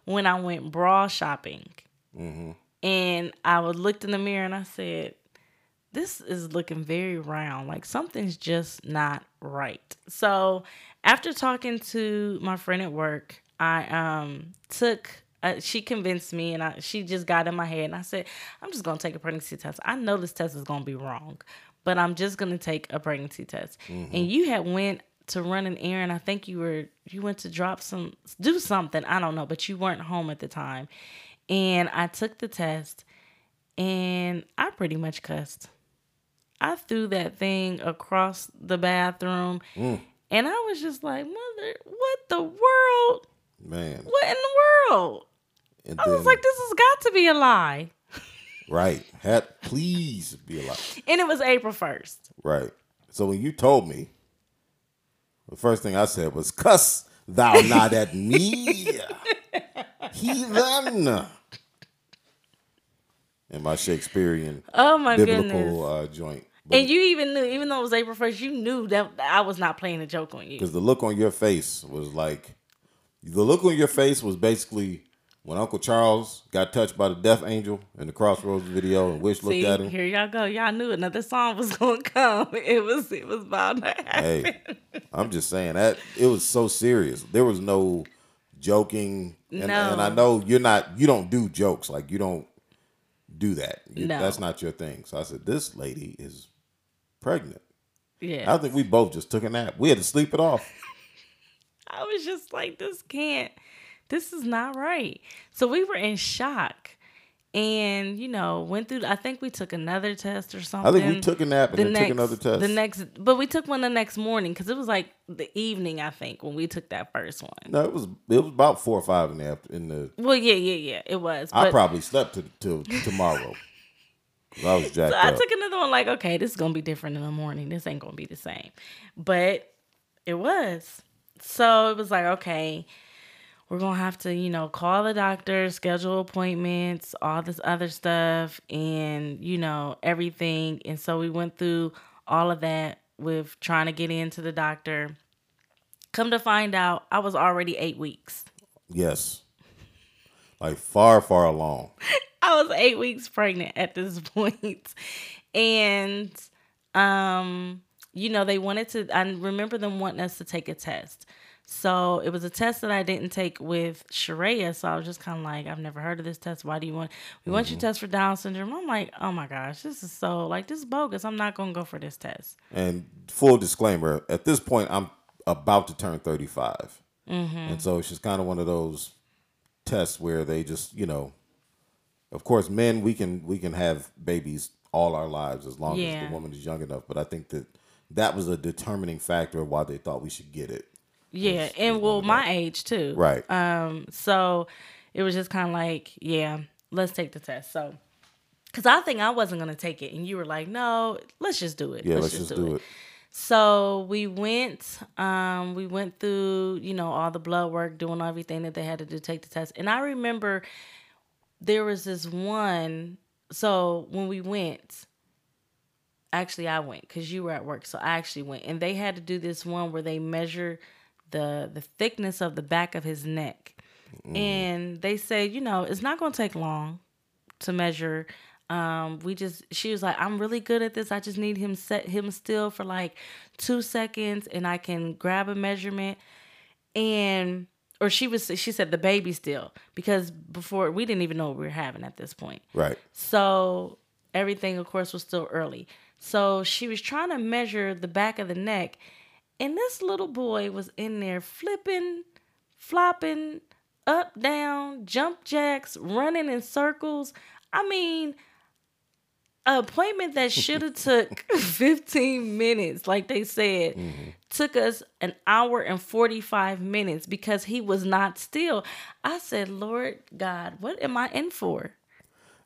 when 0.07 0.27
I 0.27 0.41
went 0.41 0.71
bra 0.73 1.07
shopping. 1.09 1.69
Mm-hmm. 2.19 2.53
And 2.83 3.33
I 3.45 3.61
would 3.61 3.77
looked 3.77 4.05
in 4.05 4.11
the 4.11 4.19
mirror 4.19 4.47
and 4.47 4.55
I 4.55 4.63
said, 4.63 5.17
This 5.93 6.21
is 6.21 6.53
looking 6.53 6.85
very 6.85 7.19
round. 7.19 7.69
Like 7.69 7.85
something's 7.85 8.37
just 8.37 8.85
not 8.85 9.25
right. 9.41 9.97
So 10.09 10.65
after 11.05 11.33
talking 11.33 11.79
to 11.79 12.39
my 12.43 12.57
friend 12.57 12.83
at 12.83 12.93
work, 12.93 13.43
I 13.59 13.87
um 13.87 14.53
took 14.69 15.11
uh, 15.43 15.61
she 15.61 15.81
convinced 15.81 16.33
me 16.33 16.53
and 16.55 16.63
I, 16.63 16.81
she 16.81 17.03
just 17.05 17.27
got 17.27 17.47
in 17.47 17.55
my 17.55 17.65
head 17.65 17.85
and 17.85 17.95
I 17.95 18.03
said, 18.03 18.27
I'm 18.61 18.73
just 18.73 18.83
going 18.83 18.99
to 18.99 19.03
take 19.03 19.15
a 19.15 19.21
pregnancy 19.21 19.57
test. 19.57 19.79
I 19.85 19.95
know 19.95 20.17
this 20.17 20.33
test 20.33 20.57
is 20.57 20.65
going 20.65 20.81
to 20.81 20.85
be 20.85 20.97
wrong, 20.97 21.41
but 21.85 21.97
I'm 21.97 22.17
just 22.17 22.39
going 22.39 22.51
to 22.51 22.59
take 22.59 22.93
a 22.93 22.99
pregnancy 22.99 23.45
test. 23.45 23.79
And 23.89 24.29
you 24.29 24.47
had 24.51 24.67
went 24.67 25.03
to 25.29 25.43
run 25.43 25.67
an 25.67 25.79
errand. 25.79 26.11
I 26.11 26.19
think 26.19 26.49
you 26.49 26.59
were 26.59 26.87
you 27.07 27.23
went 27.23 27.39
to 27.39 27.49
drop 27.49 27.81
some 27.81 28.15
do 28.41 28.59
something, 28.59 29.05
I 29.05 29.21
don't 29.21 29.35
know, 29.37 29.47
but 29.47 29.69
you 29.69 29.77
weren't 29.77 30.01
home 30.01 30.29
at 30.31 30.41
the 30.41 30.49
time. 30.49 30.89
And 31.49 31.89
I 31.93 32.09
took 32.09 32.39
the 32.39 32.49
test 32.49 33.05
and 33.77 34.45
I 34.59 34.71
pretty 34.71 34.97
much 34.97 35.23
cussed. 35.23 35.69
I 36.61 36.77
threw 36.77 37.07
that 37.09 37.37
thing 37.39 37.81
across 37.81 38.51
the 38.61 38.79
bathroom 38.79 39.61
and 39.77 40.01
I 40.31 40.65
was 40.69 40.81
just 40.81 41.03
like, 41.05 41.25
"Mother, 41.25 41.75
what 41.85 42.19
the 42.29 42.43
world? 42.43 43.27
Man. 43.65 44.01
What 44.05 44.25
in 44.25 44.35
the 44.35 44.95
world?" 44.95 45.25
And 45.87 45.99
I 46.01 46.09
was 46.11 46.27
like, 46.27 46.43
this 46.43 46.57
has 46.59 46.75
got 46.75 47.01
to 47.09 47.13
be 47.13 47.27
a 47.29 47.35
lie. 47.35 47.91
right. 48.69 49.03
Had 49.21 49.61
please 49.63 50.35
be 50.37 50.61
a 50.61 50.69
lie. 50.69 50.77
And 51.07 51.21
it 51.21 51.27
was 51.27 51.41
April 51.41 51.73
1st. 51.73 52.17
Right. 52.43 52.71
So 53.11 53.27
when 53.27 53.41
you 53.41 53.53
told 53.53 53.89
me, 53.89 54.09
the 55.49 55.57
first 55.57 55.83
thing 55.83 55.97
I 55.97 56.05
said 56.05 56.35
was, 56.35 56.51
"Cuss 56.51 57.09
thou 57.27 57.61
not 57.63 57.95
at 57.95 58.15
me, 58.15 59.01
heathen." 60.13 61.27
In 63.51 63.63
my 63.63 63.77
Shakespearean 63.77 64.63
Oh 64.75 64.99
my 64.99 65.17
biblical 65.17 65.43
goodness. 65.49 66.11
uh, 66.11 66.15
joint, 66.15 66.47
And 66.71 66.89
you 66.89 67.01
even 67.01 67.35
knew, 67.35 67.45
even 67.45 67.69
though 67.69 67.79
it 67.81 67.83
was 67.83 67.93
April 67.93 68.15
1st, 68.17 68.41
you 68.41 68.51
knew 68.53 68.87
that 68.89 69.11
I 69.19 69.41
was 69.41 69.59
not 69.59 69.79
playing 69.79 70.01
a 70.01 70.07
joke 70.07 70.35
on 70.35 70.43
you. 70.45 70.59
because 70.59 70.73
the 70.73 70.81
look 70.81 71.03
on 71.03 71.17
your 71.17 71.31
face 71.31 71.83
was 71.85 72.13
like, 72.13 72.55
the 73.23 73.43
look 73.43 73.65
on 73.65 73.77
your 73.77 73.89
face 73.89 74.23
was 74.23 74.37
basically 74.37 75.05
when 75.45 75.57
Uncle 75.57 75.79
Charles 75.79 76.43
got 76.51 76.73
touched 76.75 76.97
by 76.99 77.09
the 77.09 77.15
Death 77.15 77.43
Angel 77.47 77.81
in 77.99 78.07
the 78.07 78.13
Crossroads 78.13 78.65
video, 78.69 79.11
and 79.13 79.23
Wish 79.23 79.41
See, 79.41 79.47
looked 79.63 79.67
at 79.67 79.81
him. 79.81 79.89
here 79.89 80.05
y'all 80.05 80.29
go. 80.29 80.45
Y'all 80.45 80.73
knew 80.73 80.91
another 80.93 81.23
song 81.23 81.57
was 81.57 81.75
gonna 81.79 82.03
come. 82.03 82.49
It 82.53 82.85
was 82.85 83.11
it 83.13 83.27
was 83.27 83.43
about 83.43 83.79
to 83.79 83.87
happen. 83.87 84.23
Hey, 84.25 84.61
I'm 85.13 85.31
just 85.31 85.49
saying 85.49 85.75
that 85.75 85.97
it 86.19 86.27
was 86.27 86.45
so 86.45 86.69
serious. 86.69 87.23
There 87.33 87.45
was 87.47 87.61
no 87.61 88.05
joking, 88.61 89.37
and, 89.51 89.69
No. 89.69 89.93
and 89.93 90.01
I 90.03 90.11
know 90.11 90.43
you're 90.45 90.61
not. 90.61 90.99
You 90.99 91.07
don't 91.07 91.31
do 91.31 91.49
jokes 91.49 91.89
like 91.89 92.11
you 92.11 92.19
don't 92.19 92.47
do 93.37 93.55
that. 93.55 93.83
You- 93.95 94.07
No. 94.07 94.21
That's 94.21 94.39
not 94.39 94.61
your 94.61 94.73
thing. 94.73 95.05
So 95.07 95.17
I 95.19 95.23
said, 95.23 95.47
this 95.47 95.75
lady 95.77 96.15
is 96.19 96.48
pregnant. 97.21 97.63
Yeah. 98.21 98.53
I 98.53 98.59
think 98.59 98.75
we 98.75 98.83
both 98.83 99.13
just 99.13 99.31
took 99.31 99.45
a 99.45 99.49
nap. 99.49 99.75
We 99.79 99.89
had 99.89 99.99
to 99.99 100.05
sleep 100.05 100.35
it 100.35 100.41
off. 100.41 100.71
I 101.89 102.05
was 102.05 102.25
just 102.25 102.53
like, 102.53 102.79
this 102.79 103.03
can't, 103.03 103.53
this 104.09 104.33
is 104.33 104.45
not 104.45 104.77
right. 104.77 105.21
So 105.53 105.67
we 105.67 105.85
were 105.85 105.95
in 105.97 106.17
shock. 106.17 106.91
And, 107.55 108.19
you 108.19 108.29
know, 108.29 108.61
went 108.61 108.89
through, 108.89 109.07
I 109.07 109.17
think 109.17 109.41
we 109.41 109.49
took 109.49 109.73
another 109.73 110.15
test 110.15 110.55
or 110.55 110.61
something. 110.61 110.87
I 110.87 110.93
think 110.93 111.15
we 111.15 111.21
took 111.23 111.41
a 111.41 111.47
nap 111.47 111.73
and 111.73 111.97
then 111.97 112.03
took 112.03 112.13
another 112.13 112.37
test. 112.37 112.61
The 112.61 112.69
next, 112.69 113.07
but 113.19 113.37
we 113.37 113.47
took 113.47 113.67
one 113.67 113.81
the 113.81 113.89
next 113.89 114.19
morning 114.19 114.53
because 114.53 114.69
it 114.69 114.77
was 114.77 114.87
like 114.87 115.15
the 115.29 115.51
evening, 115.59 115.99
I 115.99 116.11
think, 116.11 116.43
when 116.43 116.55
we 116.55 116.67
took 116.67 116.91
that 116.91 117.11
first 117.11 117.43
one. 117.43 117.51
no, 117.69 117.83
it 117.85 117.93
was 117.93 118.05
it 118.29 118.39
was 118.45 118.49
about 118.49 118.83
four 118.83 118.99
or 118.99 119.03
five 119.03 119.31
in 119.31 119.39
the 119.39 119.45
after, 119.47 119.73
in 119.73 119.89
the. 119.89 120.11
Well, 120.19 120.37
yeah, 120.37 120.55
yeah, 120.55 120.75
yeah, 120.75 121.03
it 121.07 121.17
was. 121.17 121.49
I 121.51 121.65
But 121.65 121.71
probably 121.71 122.03
slept 122.03 122.35
to, 122.35 122.45
till 122.61 122.85
tomorrow. 123.03 123.55
I 124.65 124.75
was 124.77 124.91
jacked 124.93 125.13
so 125.13 125.19
I 125.19 125.29
up. 125.29 125.37
took 125.37 125.51
another 125.51 125.79
one, 125.79 125.91
like, 125.91 126.07
okay, 126.09 126.37
this 126.39 126.51
is 126.53 126.57
going 126.57 126.73
to 126.73 126.75
be 126.75 126.83
different 126.83 127.17
in 127.17 127.23
the 127.23 127.31
morning. 127.31 127.69
This 127.69 127.87
ain't 127.87 128.01
going 128.01 128.13
to 128.13 128.17
be 128.17 128.27
the 128.27 128.37
same. 128.37 128.71
But 129.17 129.73
it 130.27 130.35
was. 130.35 131.03
So 131.41 131.91
it 131.91 131.97
was 131.97 132.11
like, 132.11 132.25
okay, 132.25 132.87
we're 133.69 133.79
going 133.79 133.95
to 133.95 134.01
have 134.01 134.19
to, 134.19 134.35
you 134.35 134.51
know, 134.51 134.69
call 134.69 135.05
the 135.05 135.15
doctor, 135.15 135.71
schedule 135.71 136.21
appointments, 136.21 137.15
all 137.23 137.43
this 137.43 137.61
other 137.65 137.89
stuff, 137.89 138.61
and, 138.71 139.45
you 139.45 139.59
know, 139.59 139.97
everything. 140.03 140.81
And 140.85 140.99
so 140.99 141.19
we 141.19 141.31
went 141.31 141.57
through 141.59 141.93
all 142.27 142.51
of 142.51 142.61
that 142.61 143.01
with 143.19 143.59
trying 143.61 143.87
to 143.87 143.93
get 143.93 144.11
into 144.11 144.41
the 144.43 144.53
doctor. 144.53 145.17
Come 146.13 146.31
to 146.31 146.39
find 146.39 146.75
out, 146.75 147.07
I 147.13 147.19
was 147.21 147.35
already 147.35 147.77
eight 147.77 147.99
weeks. 147.99 148.45
yes, 148.89 149.43
like 150.61 150.77
far 150.79 151.21
far 151.21 151.45
along. 151.45 151.91
I 152.43 152.63
was 152.63 152.71
eight 152.73 152.99
weeks 152.99 153.29
pregnant 153.29 153.73
at 153.77 153.95
this 153.95 154.21
point. 154.35 154.95
And 155.55 156.31
um, 156.95 157.83
you 158.13 158.31
know, 158.31 158.45
they 158.45 158.59
wanted 158.59 158.89
to 158.91 159.11
I 159.17 159.23
remember 159.23 159.79
them 159.79 160.01
wanting 160.01 160.21
us 160.21 160.39
to 160.39 160.45
take 160.45 160.69
a 160.69 160.75
test. 160.75 161.27
So 161.71 162.21
it 162.21 162.31
was 162.31 162.45
a 162.45 162.51
test 162.51 162.81
that 162.81 162.91
I 162.91 163.03
didn't 163.03 163.29
take 163.29 163.61
with 163.61 164.03
Sharia. 164.11 164.73
So 164.73 164.89
I 164.89 164.97
was 164.97 165.05
just 165.05 165.21
kind 165.21 165.37
of 165.37 165.45
like, 165.45 165.67
I've 165.67 165.79
never 165.79 166.01
heard 166.01 166.19
of 166.19 166.25
this 166.25 166.39
test. 166.39 166.65
Why 166.65 166.79
do 166.79 166.87
you 166.87 166.95
want? 166.95 167.11
We 167.45 167.53
want 167.53 167.69
you 167.69 167.77
to 167.77 167.81
test 167.81 168.01
for 168.01 168.07
Down 168.07 168.39
syndrome. 168.39 168.73
I'm 168.73 168.87
like, 168.87 169.13
oh 169.21 169.33
my 169.33 169.47
gosh, 169.47 169.83
this 169.83 170.03
is 170.03 170.11
so 170.11 170.47
like 170.47 170.67
this 170.67 170.79
is 170.79 170.87
bogus. 170.87 171.27
I'm 171.27 171.37
not 171.37 171.55
gonna 171.55 171.75
go 171.75 171.85
for 171.85 171.99
this 171.99 172.17
test. 172.17 172.57
And 172.73 173.07
full 173.29 173.59
disclaimer, 173.59 174.25
at 174.31 174.47
this 174.47 174.61
point, 174.61 174.89
I'm 174.91 175.11
about 175.47 175.89
to 175.89 175.97
turn 175.97 176.21
35. 176.21 177.03
Mm-hmm. 177.29 177.57
And 177.57 177.83
so 177.83 177.99
it's 177.99 178.09
just 178.09 178.23
kind 178.23 178.41
of 178.41 178.47
one 178.47 178.59
of 178.59 178.67
those 178.67 179.13
tests 179.85 180.19
where 180.19 180.47
they 180.47 180.65
just, 180.65 180.95
you 180.95 181.05
know, 181.05 181.35
of 182.33 182.45
course, 182.45 182.69
men, 182.69 183.01
we 183.01 183.15
can 183.15 183.47
we 183.47 183.59
can 183.59 183.73
have 183.73 184.11
babies 184.23 184.71
all 184.93 185.15
our 185.15 185.29
lives 185.29 185.67
as 185.67 185.79
long 185.79 186.01
as 186.01 186.29
the 186.29 186.33
woman 186.33 186.53
is 186.53 186.65
young 186.65 186.83
enough. 186.83 187.03
But 187.07 187.19
I 187.19 187.25
think 187.25 187.49
that 187.49 187.67
that 188.11 188.35
was 188.35 188.49
a 188.49 188.57
determining 188.57 189.19
factor 189.19 189.61
of 189.61 189.69
why 189.69 189.85
they 189.85 189.99
thought 189.99 190.23
we 190.23 190.31
should 190.31 190.53
get 190.53 190.71
it. 190.71 190.87
Yeah, 191.31 191.69
and 191.77 192.01
well, 192.01 192.23
my 192.23 192.51
age 192.51 192.85
too. 192.85 193.15
Right. 193.17 193.49
Um, 193.51 194.07
so 194.11 194.67
it 195.13 195.23
was 195.23 195.35
just 195.35 195.51
kind 195.51 195.69
of 195.69 195.75
like, 195.75 196.13
yeah, 196.21 196.61
let's 196.91 197.13
take 197.13 197.33
the 197.33 197.41
test. 197.41 197.73
So, 197.73 197.95
because 198.67 198.87
I 198.87 199.01
think 199.01 199.21
I 199.21 199.31
wasn't 199.31 199.61
gonna 199.61 199.75
take 199.75 200.03
it, 200.03 200.15
and 200.15 200.27
you 200.27 200.37
were 200.37 200.47
like, 200.47 200.69
no, 200.69 201.19
let's 201.39 201.59
just 201.59 201.77
do 201.77 201.93
it. 201.95 202.07
yeah, 202.07 202.17
let's, 202.17 202.37
just 202.37 202.55
do 202.55 202.77
it. 202.77 202.83
So 203.31 204.07
we 204.09 204.27
went, 204.27 204.99
um, 205.19 205.75
we 205.75 205.87
went 205.87 206.19
through, 206.19 206.81
you 206.83 206.95
know, 206.95 207.09
all 207.13 207.31
the 207.31 207.39
blood 207.39 207.71
work, 207.71 207.99
doing 207.99 208.23
everything 208.23 208.63
that 208.63 208.75
they 208.75 208.85
had 208.85 208.99
to 209.01 209.05
do, 209.05 209.17
to 209.17 209.21
take 209.21 209.43
the 209.43 209.49
test. 209.49 209.73
And 209.77 209.89
I 209.89 210.01
remember 210.01 210.63
there 211.61 211.85
was 211.85 212.05
this 212.05 212.27
one. 212.27 213.19
So 213.51 214.07
when 214.11 214.29
we 214.29 214.41
went, 214.41 215.07
actually 216.33 216.69
I 216.69 216.81
went 216.81 217.03
because 217.03 217.33
you 217.33 217.43
were 217.45 217.53
at 217.53 217.65
work, 217.65 217.87
so 217.87 217.99
I 217.99 218.19
actually 218.19 218.43
went, 218.43 218.65
and 218.65 218.81
they 218.81 218.95
had 218.95 219.15
to 219.17 219.21
do 219.21 219.39
this 219.39 219.65
one 219.65 219.93
where 219.93 220.03
they 220.03 220.19
measure 220.19 220.79
the 221.31 221.71
the 221.73 221.81
thickness 221.81 222.41
of 222.41 222.55
the 222.55 222.63
back 222.63 222.95
of 222.95 223.05
his 223.05 223.25
neck, 223.25 223.75
and 224.35 225.01
they 225.01 225.17
said, 225.17 225.53
you 225.53 225.61
know, 225.61 225.83
it's 225.83 226.03
not 226.03 226.19
going 226.19 226.33
to 226.33 226.37
take 226.37 226.55
long 226.55 227.01
to 227.61 227.73
measure. 227.73 228.27
Um, 228.71 229.19
we 229.21 229.35
just 229.35 229.65
she 229.73 229.91
was 229.91 230.03
like, 230.03 230.17
I'm 230.19 230.39
really 230.39 230.61
good 230.61 230.83
at 230.83 230.95
this. 230.95 231.11
I 231.11 231.21
just 231.21 231.39
need 231.39 231.57
him 231.57 231.75
set 231.75 232.07
him 232.07 232.31
still 232.31 232.71
for 232.71 232.85
like 232.85 233.17
two 233.57 233.83
seconds, 233.83 234.47
and 234.47 234.67
I 234.67 234.79
can 234.79 235.15
grab 235.15 235.49
a 235.49 235.55
measurement. 235.55 236.19
And 236.95 237.67
or 238.01 238.11
she 238.11 238.29
was 238.29 238.51
she 238.57 238.73
said 238.73 238.91
the 238.91 238.99
baby 238.99 239.33
still 239.33 239.73
because 239.95 240.31
before 240.31 240.91
we 240.91 241.05
didn't 241.05 241.23
even 241.23 241.37
know 241.37 241.49
what 241.49 241.57
we 241.59 241.65
were 241.65 241.71
having 241.71 242.05
at 242.05 242.17
this 242.17 242.33
point. 242.33 242.63
Right. 242.75 242.99
So 243.13 243.99
everything, 244.35 244.79
of 244.79 244.87
course, 244.87 245.13
was 245.13 245.23
still 245.23 245.49
early. 245.51 245.87
So 246.19 246.65
she 246.65 246.89
was 246.89 247.01
trying 247.01 247.31
to 247.31 247.39
measure 247.39 247.95
the 247.95 248.09
back 248.09 248.39
of 248.39 248.49
the 248.49 248.55
neck, 248.55 248.99
and 249.61 249.77
this 249.77 250.03
little 250.03 250.29
boy 250.29 250.71
was 250.71 250.91
in 250.97 251.21
there 251.21 251.41
flipping, 251.41 252.25
flopping, 252.77 253.61
up, 254.07 254.39
down, 254.39 255.07
jump 255.07 255.45
jacks, 255.45 255.97
running 255.97 256.49
in 256.49 256.63
circles. 256.63 257.33
I 257.73 257.87
mean, 257.89 258.31
an 258.31 258.35
appointment 259.77 260.35
that 260.35 260.53
should 260.53 260.83
have 260.83 260.95
took 261.03 261.41
15 261.53 262.57
minutes, 262.57 263.07
like 263.07 263.29
they 263.29 263.45
said, 263.45 263.97
mm-hmm. 263.97 264.31
took 264.51 264.77
us 264.77 265.03
an 265.21 265.35
hour 265.47 265.81
and 265.81 266.01
45 266.01 266.81
minutes 266.81 267.27
because 267.27 267.65
he 267.65 267.81
was 267.81 268.05
not 268.05 268.39
still. 268.39 268.85
I 269.23 269.39
said, 269.39 269.69
Lord 269.69 270.21
God, 270.37 270.75
what 270.81 271.03
am 271.03 271.17
I 271.17 271.29
in 271.29 271.51
for? 271.51 271.93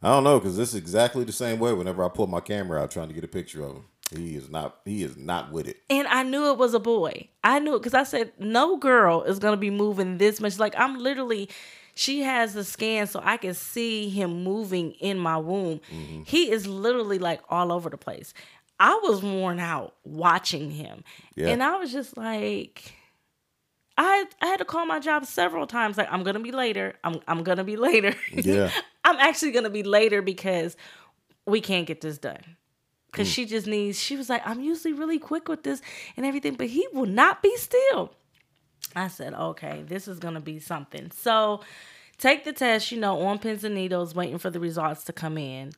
I 0.02 0.08
don't 0.08 0.24
know 0.24 0.38
because 0.38 0.56
this 0.56 0.70
is 0.70 0.74
exactly 0.74 1.24
the 1.24 1.32
same 1.32 1.58
way. 1.58 1.72
Whenever 1.72 2.04
I 2.04 2.08
pull 2.08 2.26
my 2.26 2.40
camera 2.40 2.80
out 2.80 2.90
trying 2.90 3.08
to 3.08 3.14
get 3.14 3.24
a 3.24 3.28
picture 3.28 3.64
of 3.64 3.76
him, 3.76 3.84
he 4.16 4.34
is 4.34 4.50
not. 4.50 4.78
He 4.84 5.02
is 5.02 5.16
not 5.16 5.52
with 5.52 5.68
it. 5.68 5.78
And 5.88 6.08
I 6.08 6.22
knew 6.22 6.50
it 6.50 6.58
was 6.58 6.74
a 6.74 6.80
boy. 6.80 7.28
I 7.44 7.60
knew 7.60 7.76
it 7.76 7.78
because 7.78 7.94
I 7.94 8.02
said, 8.02 8.32
no 8.38 8.76
girl 8.76 9.22
is 9.22 9.38
going 9.38 9.52
to 9.52 9.60
be 9.60 9.70
moving 9.70 10.18
this 10.18 10.40
much. 10.40 10.58
Like, 10.58 10.74
I'm 10.76 10.98
literally, 10.98 11.48
she 11.94 12.22
has 12.22 12.54
the 12.54 12.64
scan 12.64 13.06
so 13.06 13.20
I 13.22 13.36
can 13.36 13.54
see 13.54 14.08
him 14.08 14.42
moving 14.42 14.92
in 14.92 15.18
my 15.18 15.36
womb. 15.36 15.80
Mm-hmm. 15.92 16.22
He 16.24 16.50
is 16.50 16.66
literally 16.66 17.18
like 17.18 17.40
all 17.48 17.72
over 17.72 17.90
the 17.90 17.98
place. 17.98 18.32
I 18.80 18.98
was 19.02 19.22
worn 19.22 19.60
out 19.60 19.94
watching 20.04 20.70
him. 20.70 21.04
Yeah. 21.36 21.48
And 21.48 21.62
I 21.62 21.76
was 21.76 21.92
just 21.92 22.16
like, 22.16 22.92
I 23.96 24.24
I 24.40 24.46
had 24.46 24.58
to 24.58 24.64
call 24.64 24.86
my 24.86 24.98
job 24.98 25.26
several 25.26 25.66
times. 25.66 25.98
Like, 25.98 26.08
I'm 26.10 26.22
gonna 26.22 26.40
be 26.40 26.52
later. 26.52 26.94
I'm 27.04 27.20
I'm 27.28 27.42
gonna 27.42 27.64
be 27.64 27.76
later. 27.90 28.14
Yeah. 28.32 28.70
I'm 29.04 29.16
actually 29.16 29.52
gonna 29.52 29.70
be 29.70 29.82
later 29.82 30.22
because 30.22 30.76
we 31.46 31.60
can't 31.60 31.86
get 31.86 32.00
this 32.00 32.18
done. 32.18 32.56
Cause 33.12 33.28
mm. 33.28 33.34
she 33.34 33.44
just 33.44 33.66
needs. 33.66 34.00
She 34.00 34.16
was 34.16 34.30
like, 34.30 34.40
I'm 34.46 34.60
usually 34.60 34.94
really 34.94 35.18
quick 35.18 35.46
with 35.46 35.64
this 35.64 35.82
and 36.16 36.24
everything, 36.24 36.54
but 36.54 36.68
he 36.68 36.86
will 36.94 37.06
not 37.06 37.42
be 37.42 37.54
still. 37.58 38.14
I 38.94 39.08
said, 39.08 39.34
okay, 39.34 39.84
this 39.86 40.08
is 40.08 40.18
gonna 40.18 40.40
be 40.40 40.58
something. 40.58 41.10
So 41.10 41.60
take 42.18 42.44
the 42.44 42.52
test, 42.52 42.92
you 42.92 43.00
know, 43.00 43.20
on 43.22 43.38
pins 43.38 43.64
and 43.64 43.74
needles, 43.74 44.14
waiting 44.14 44.38
for 44.38 44.50
the 44.50 44.60
results 44.60 45.04
to 45.04 45.12
come 45.12 45.38
in. 45.38 45.72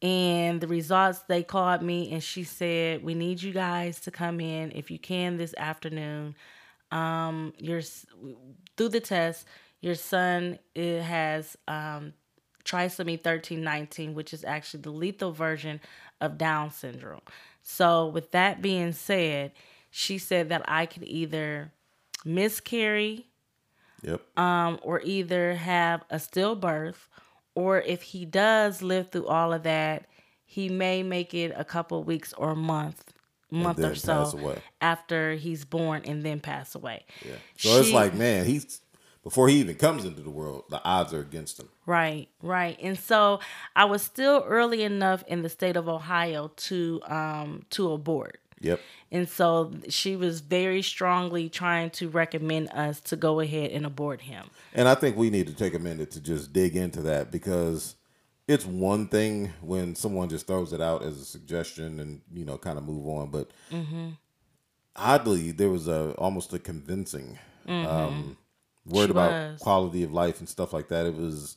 And 0.00 0.60
the 0.60 0.68
results, 0.68 1.20
they 1.28 1.42
called 1.42 1.82
me 1.82 2.12
and 2.12 2.22
she 2.22 2.44
said, 2.44 3.02
we 3.02 3.14
need 3.14 3.42
you 3.42 3.52
guys 3.52 4.00
to 4.00 4.10
come 4.10 4.40
in 4.40 4.70
if 4.72 4.90
you 4.90 4.98
can 4.98 5.36
this 5.36 5.54
afternoon. 5.58 6.36
Um, 6.90 7.52
your 7.58 7.82
through 8.76 8.88
the 8.90 9.00
test, 9.00 9.46
your 9.80 9.94
son 9.94 10.58
it 10.74 11.02
has 11.02 11.56
um, 11.66 12.14
trisomy 12.64 13.16
1319, 13.16 14.14
which 14.14 14.32
is 14.32 14.44
actually 14.44 14.80
the 14.80 14.90
lethal 14.90 15.32
version 15.32 15.80
of 16.20 16.38
Down 16.38 16.70
syndrome. 16.70 17.20
So, 17.62 18.06
with 18.06 18.30
that 18.32 18.62
being 18.62 18.92
said, 18.92 19.52
she 19.90 20.18
said 20.18 20.48
that 20.50 20.62
I 20.66 20.86
could 20.86 21.04
either 21.04 21.72
miscarry 22.24 23.26
Yep. 24.02 24.20
um, 24.38 24.78
or 24.82 25.00
either 25.02 25.54
have 25.54 26.04
a 26.08 26.16
stillbirth, 26.16 27.08
or 27.56 27.80
if 27.80 28.02
he 28.02 28.24
does 28.24 28.80
live 28.80 29.10
through 29.10 29.26
all 29.26 29.52
of 29.52 29.64
that, 29.64 30.06
he 30.44 30.68
may 30.68 31.02
make 31.02 31.34
it 31.34 31.52
a 31.56 31.64
couple 31.64 32.04
weeks 32.04 32.32
or 32.34 32.50
a 32.52 32.56
month, 32.56 33.12
month 33.50 33.80
or 33.80 33.96
so 33.96 34.60
after 34.80 35.34
he's 35.34 35.64
born 35.64 36.02
and 36.04 36.22
then 36.22 36.38
pass 36.38 36.74
away. 36.76 37.04
yeah. 37.26 37.32
So 37.56 37.80
it's 37.80 37.90
like, 37.92 38.14
man, 38.14 38.46
he's 38.46 38.80
before 39.24 39.48
he 39.48 39.56
even 39.56 39.74
comes 39.74 40.04
into 40.04 40.22
the 40.22 40.30
world, 40.30 40.64
the 40.70 40.82
odds 40.84 41.12
are 41.12 41.20
against 41.20 41.58
him. 41.60 41.68
Right, 41.84 42.28
right. 42.40 42.78
And 42.80 42.98
so 42.98 43.40
I 43.74 43.84
was 43.84 44.02
still 44.02 44.44
early 44.46 44.84
enough 44.84 45.24
in 45.26 45.42
the 45.42 45.48
state 45.48 45.76
of 45.76 45.88
Ohio 45.88 46.52
to 46.56 47.00
um 47.06 47.64
to 47.70 47.90
abort. 47.92 48.40
Yep. 48.60 48.80
And 49.10 49.28
so 49.28 49.72
she 49.88 50.16
was 50.16 50.40
very 50.40 50.82
strongly 50.82 51.48
trying 51.48 51.90
to 51.90 52.08
recommend 52.08 52.70
us 52.70 53.00
to 53.02 53.16
go 53.16 53.40
ahead 53.40 53.70
and 53.70 53.86
abort 53.86 54.22
him. 54.22 54.50
And 54.74 54.88
I 54.88 54.94
think 54.94 55.16
we 55.16 55.30
need 55.30 55.46
to 55.46 55.54
take 55.54 55.74
a 55.74 55.78
minute 55.78 56.10
to 56.12 56.20
just 56.20 56.52
dig 56.52 56.76
into 56.76 57.00
that 57.02 57.30
because 57.30 57.94
it's 58.46 58.66
one 58.66 59.06
thing 59.08 59.52
when 59.60 59.94
someone 59.94 60.28
just 60.28 60.46
throws 60.46 60.72
it 60.72 60.80
out 60.80 61.02
as 61.02 61.18
a 61.20 61.24
suggestion 61.24 62.00
and 62.00 62.20
you 62.32 62.44
know 62.44 62.58
kind 62.58 62.78
of 62.78 62.84
move 62.84 63.06
on, 63.06 63.30
but 63.30 63.50
Mm-hmm. 63.70 64.08
oddly 64.96 65.52
there 65.52 65.68
was 65.70 65.88
a 65.88 66.12
almost 66.18 66.52
a 66.52 66.58
convincing 66.58 67.38
um, 67.68 68.36
word 68.86 68.94
Mm-hmm. 68.94 69.04
She 69.04 69.10
about 69.10 69.52
was. 69.52 69.60
quality 69.60 70.02
of 70.02 70.12
life 70.12 70.38
and 70.40 70.48
stuff 70.48 70.72
like 70.72 70.88
that. 70.88 71.06
It 71.06 71.14
was 71.14 71.56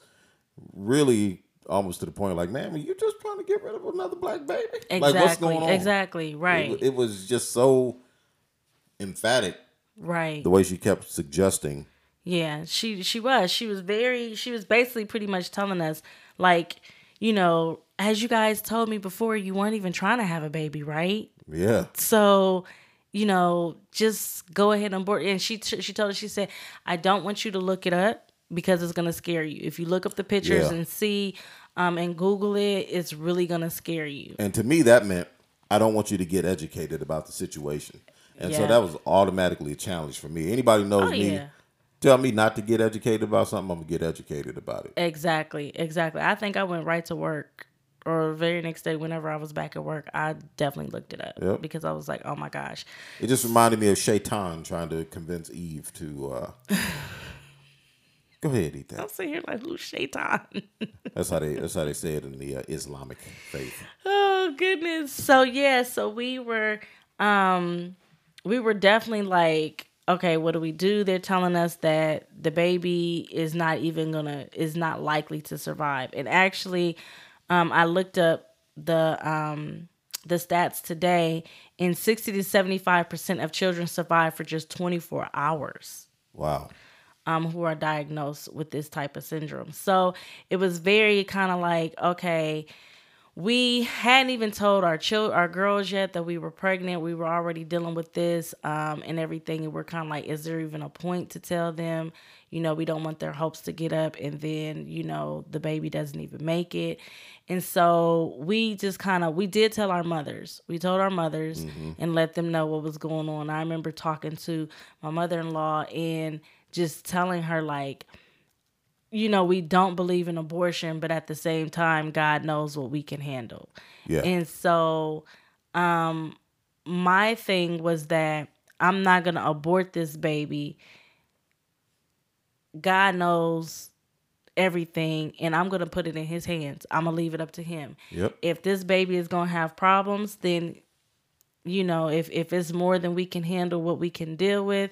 really 0.74 1.44
almost 1.72 2.02
to 2.02 2.06
the 2.06 2.12
point 2.12 2.36
like, 2.36 2.50
man, 2.50 2.76
you 2.76 2.94
just 2.94 3.20
trying 3.22 3.38
to 3.38 3.44
get 3.44 3.64
rid 3.64 3.74
of 3.74 3.86
another 3.86 4.16
black 4.16 4.46
baby? 4.46 4.64
Exactly. 4.74 5.00
Like 5.00 5.16
what's 5.16 5.38
going 5.38 5.58
on? 5.58 5.70
Exactly. 5.70 6.36
Right. 6.36 6.72
It, 6.72 6.84
it 6.84 6.94
was 6.94 7.28
just 7.28 7.52
so 7.52 7.98
emphatic 9.00 9.58
right. 9.98 10.44
the 10.44 10.50
way 10.50 10.64
she 10.64 10.78
kept 10.78 11.10
suggesting. 11.10 11.88
Yeah, 12.24 12.66
she 12.66 13.02
she 13.02 13.20
was. 13.20 13.50
She 13.50 13.66
was 13.66 13.80
very 13.80 14.36
she 14.36 14.52
was 14.52 14.64
basically 14.64 15.06
pretty 15.06 15.26
much 15.26 15.50
telling 15.50 15.82
us 15.82 16.04
like, 16.38 16.76
you 17.20 17.34
know, 17.34 17.80
as 17.98 18.22
you 18.22 18.28
guys 18.28 18.62
told 18.62 18.90
me 18.90 19.00
before, 19.00 19.36
you 19.36 19.56
weren't 19.56 19.74
even 19.74 19.92
trying 19.92 20.20
to 20.20 20.24
have 20.24 20.44
a 20.44 20.50
baby, 20.50 20.84
right? 20.84 21.32
Yeah. 21.52 21.86
So, 21.96 22.66
you 23.12 23.26
know, 23.26 23.78
just 23.92 24.54
go 24.54 24.72
ahead 24.72 24.94
and 24.94 25.04
board. 25.04 25.24
And 25.24 25.42
she 25.42 25.58
she 25.58 25.94
told 25.94 26.12
us 26.12 26.16
she 26.16 26.28
said, 26.28 26.50
"I 26.86 26.96
don't 26.96 27.24
want 27.24 27.44
you 27.44 27.50
to 27.52 27.60
look 27.60 27.88
it 27.88 27.94
up 27.94 28.32
because 28.54 28.84
it's 28.84 28.92
going 28.92 29.06
to 29.06 29.14
scare 29.14 29.44
you. 29.44 29.60
If 29.64 29.80
you 29.80 29.86
look 29.86 30.06
up 30.06 30.16
the 30.16 30.24
pictures 30.24 30.72
Yeah. 30.72 30.78
and 30.78 30.88
see 30.88 31.36
um 31.78 31.98
and 31.98 32.18
Google 32.18 32.56
it, 32.56 32.88
it's 32.90 33.14
really 33.14 33.46
going 33.48 33.62
to 33.62 33.70
scare 33.70 34.06
you." 34.08 34.36
And 34.40 34.54
to 34.54 34.64
me, 34.64 34.82
that 34.84 35.06
meant 35.06 35.28
I 35.70 35.78
don't 35.80 35.94
want 35.94 36.12
you 36.12 36.18
to 36.18 36.26
get 36.26 36.44
educated 36.46 37.02
about 37.02 37.26
the 37.28 37.32
situation. 37.32 38.02
And 38.38 38.54
so 38.56 38.66
that 38.66 38.78
was 38.82 38.98
automatically 39.06 39.74
a 39.74 39.76
challenge 39.76 40.18
for 40.20 40.28
me. 40.28 40.52
Anybody 40.52 40.84
knows 40.84 41.10
Oh, 41.10 41.12
me, 41.12 41.34
yeah. 41.34 41.48
tell 42.00 42.18
me 42.18 42.32
not 42.32 42.56
to 42.56 42.62
get 42.64 42.82
educated 42.82 43.24
about 43.24 43.48
something, 43.50 43.70
I'm 43.70 43.78
going 43.78 43.88
to 43.88 44.00
get 44.00 44.02
educated 44.02 44.58
about 44.58 44.86
it. 44.86 44.94
Exactly, 44.98 45.72
exactly. 45.76 46.22
I 46.22 46.34
think 46.36 46.58
I 46.58 46.64
went 46.64 46.86
right 46.86 47.06
to 47.06 47.16
work, 47.16 47.68
or 48.04 48.30
the 48.30 48.34
very 48.36 48.62
next 48.64 48.82
day, 48.82 48.96
whenever 48.96 49.30
I 49.30 49.36
was 49.36 49.54
back 49.54 49.76
at 49.76 49.84
work, 49.84 50.10
I 50.14 50.36
definitely 50.58 50.92
looked 50.92 51.14
it 51.14 51.22
up 51.24 51.36
Yep. 51.40 51.62
because 51.62 51.86
I 51.86 51.92
was 51.92 52.08
like, 52.08 52.22
"Oh 52.26 52.36
my 52.36 52.50
gosh!" 52.50 52.84
It 53.20 53.28
just 53.28 53.44
reminded 53.46 53.80
me 53.80 53.90
of 53.90 53.98
Shaitan 54.00 54.64
trying 54.64 54.90
to 54.90 55.06
convince 55.06 55.52
Eve 55.52 55.94
to. 55.94 56.34
Uh, 56.34 56.52
go 58.42 58.50
ahead, 58.50 58.76
eat 58.76 58.92
I'm 58.94 58.98
that. 58.98 59.12
sitting 59.12 59.34
here 59.34 59.42
like, 59.48 59.62
"Who's 59.62 59.80
Shaitan?" 59.80 60.42
That's 61.14 61.30
how 61.30 61.40
they. 61.40 61.56
That's 61.56 61.74
how 61.76 61.86
they 61.86 61.94
say 61.94 62.16
it 62.16 62.24
in 62.26 62.38
the 62.38 62.58
uh, 62.58 62.62
Islamic 62.68 63.18
faith. 63.20 63.84
oh 64.06 64.54
goodness. 64.58 65.12
So 65.12 65.44
yeah, 65.44 65.84
so 65.84 66.10
we 66.10 66.40
were, 66.40 66.80
um, 67.20 67.96
we 68.44 68.60
were 68.60 68.74
definitely 68.74 69.24
like, 69.26 69.90
okay, 70.10 70.38
what 70.38 70.54
do 70.54 70.60
we 70.60 70.72
do? 70.72 71.04
They're 71.04 71.20
telling 71.20 71.56
us 71.56 71.76
that 71.78 72.28
the 72.40 72.52
baby 72.52 73.28
is 73.32 73.54
not 73.54 73.80
even 73.80 74.12
gonna 74.12 74.48
is 74.54 74.76
not 74.76 75.02
likely 75.02 75.42
to 75.44 75.58
survive. 75.58 76.10
And 76.14 76.28
actually, 76.28 76.98
um, 77.50 77.72
I 77.72 77.86
looked 77.86 78.18
up 78.18 78.56
the 78.78 79.18
um 79.22 79.88
the 80.26 80.36
stats 80.36 80.82
today, 80.82 81.44
and 81.80 81.98
sixty 81.98 82.32
to 82.32 82.44
seventy 82.44 82.78
five 82.78 83.10
percent 83.10 83.42
of 83.42 83.52
children 83.52 83.88
survive 83.88 84.34
for 84.36 84.44
just 84.44 84.70
twenty 84.70 85.00
four 85.00 85.28
hours 85.34 86.08
Wow. 86.34 86.70
Um, 87.32 87.46
who 87.52 87.64
are 87.64 87.76
diagnosed 87.76 88.54
with 88.54 88.72
this 88.72 88.90
type 88.90 89.16
of 89.18 89.24
syndrome. 89.24 89.72
So 89.72 90.14
it 90.50 90.58
was 90.58 90.80
very 90.80 91.24
kind 91.24 91.52
of 91.52 91.60
like, 91.60 91.94
okay, 92.02 92.66
we 93.36 93.84
hadn't 93.84 94.32
even 94.32 94.52
told 94.52 94.84
our 94.84 94.98
chil- 94.98 95.32
our 95.32 95.48
girls 95.48 95.90
yet 95.90 96.14
that 96.14 96.24
we 96.24 96.38
were 96.38 96.52
pregnant. 96.52 97.02
We 97.02 97.16
were 97.16 97.28
already 97.28 97.64
dealing 97.64 97.96
with 97.96 98.12
this 98.14 98.54
um, 98.66 99.04
and 99.06 99.18
everything, 99.18 99.64
and 99.64 99.74
we're 99.74 99.86
kind 99.86 100.04
of 100.04 100.10
like, 100.10 100.26
is 100.26 100.44
there 100.44 100.60
even 100.60 100.82
a 100.82 100.90
point 100.90 101.30
to 101.32 101.40
tell 101.40 101.72
them? 101.72 102.12
You 102.50 102.60
know, 102.60 102.74
we 102.74 102.84
don't 102.84 103.04
want 103.04 103.20
their 103.20 103.32
hopes 103.32 103.62
to 103.62 103.72
get 103.72 103.94
up, 103.94 104.18
and 104.20 104.42
then 104.42 104.86
you 104.86 105.04
know 105.04 105.46
the 105.50 105.62
baby 105.62 105.90
doesn't 105.90 106.20
even 106.20 106.44
make 106.44 106.76
it. 106.76 107.00
And 107.48 107.64
so 107.64 108.36
we 108.38 108.76
just 108.76 109.00
kind 109.00 109.24
of 109.24 109.34
we 109.36 109.48
did 109.48 109.72
tell 109.72 109.92
our 109.92 110.04
mothers. 110.04 110.62
We 110.68 110.78
told 110.78 111.00
our 111.00 111.10
mothers 111.10 111.66
and 111.98 112.14
let 112.14 112.34
them 112.34 112.52
know 112.52 112.66
what 112.66 112.84
was 112.84 112.98
going 112.98 113.30
on. 113.30 113.50
I 113.50 113.60
remember 113.60 113.92
talking 113.94 114.36
to 114.36 114.68
my 115.02 115.10
mother-in-law 115.10 115.84
and 115.84 116.42
just 116.72 117.06
telling 117.06 117.44
her 117.44 117.62
like 117.62 118.06
you 119.12 119.28
know, 119.28 119.44
we 119.44 119.60
don't 119.60 119.96
believe 119.96 120.30
in 120.30 120.38
abortion, 120.38 121.02
but 121.02 121.12
at 121.12 121.28
the 121.28 121.36
same 121.36 121.70
time, 121.70 122.12
God 122.12 122.46
knows 122.46 122.78
what 122.78 122.90
we 122.90 123.04
can 123.04 123.20
handle. 123.20 123.68
Yeah. 124.08 124.22
And 124.22 124.48
so, 124.48 125.26
um, 125.74 126.38
my 126.86 127.36
thing 127.36 127.84
was 127.84 128.08
that 128.08 128.48
I'm 128.80 129.04
not 129.04 129.24
going 129.24 129.36
to 129.36 129.46
abort 129.46 129.94
this 129.94 130.16
baby. 130.16 130.78
God 132.80 133.16
knows 133.16 133.90
everything, 134.56 135.34
and 135.40 135.56
I'm 135.56 135.68
going 135.68 135.82
to 135.82 135.86
put 135.88 136.08
it 136.08 136.16
in 136.16 136.26
his 136.26 136.46
hands. 136.46 136.86
I'm 136.90 137.04
going 137.04 137.16
to 137.16 137.22
leave 137.22 137.34
it 137.34 137.42
up 137.42 137.52
to 137.54 137.64
him. 137.64 137.98
Yep. 138.12 138.38
If 138.42 138.64
this 138.64 138.86
baby 138.86 139.18
is 139.18 139.28
going 139.28 139.50
to 139.50 139.54
have 139.54 139.76
problems, 139.76 140.38
then 140.38 140.78
you 141.64 141.84
know, 141.84 142.08
if 142.08 142.30
if 142.32 142.54
it's 142.54 142.74
more 142.74 142.98
than 142.98 143.14
we 143.14 143.26
can 143.26 143.44
handle, 143.44 143.82
what 143.82 144.00
we 144.00 144.10
can 144.10 144.36
deal 144.36 144.66
with, 144.66 144.90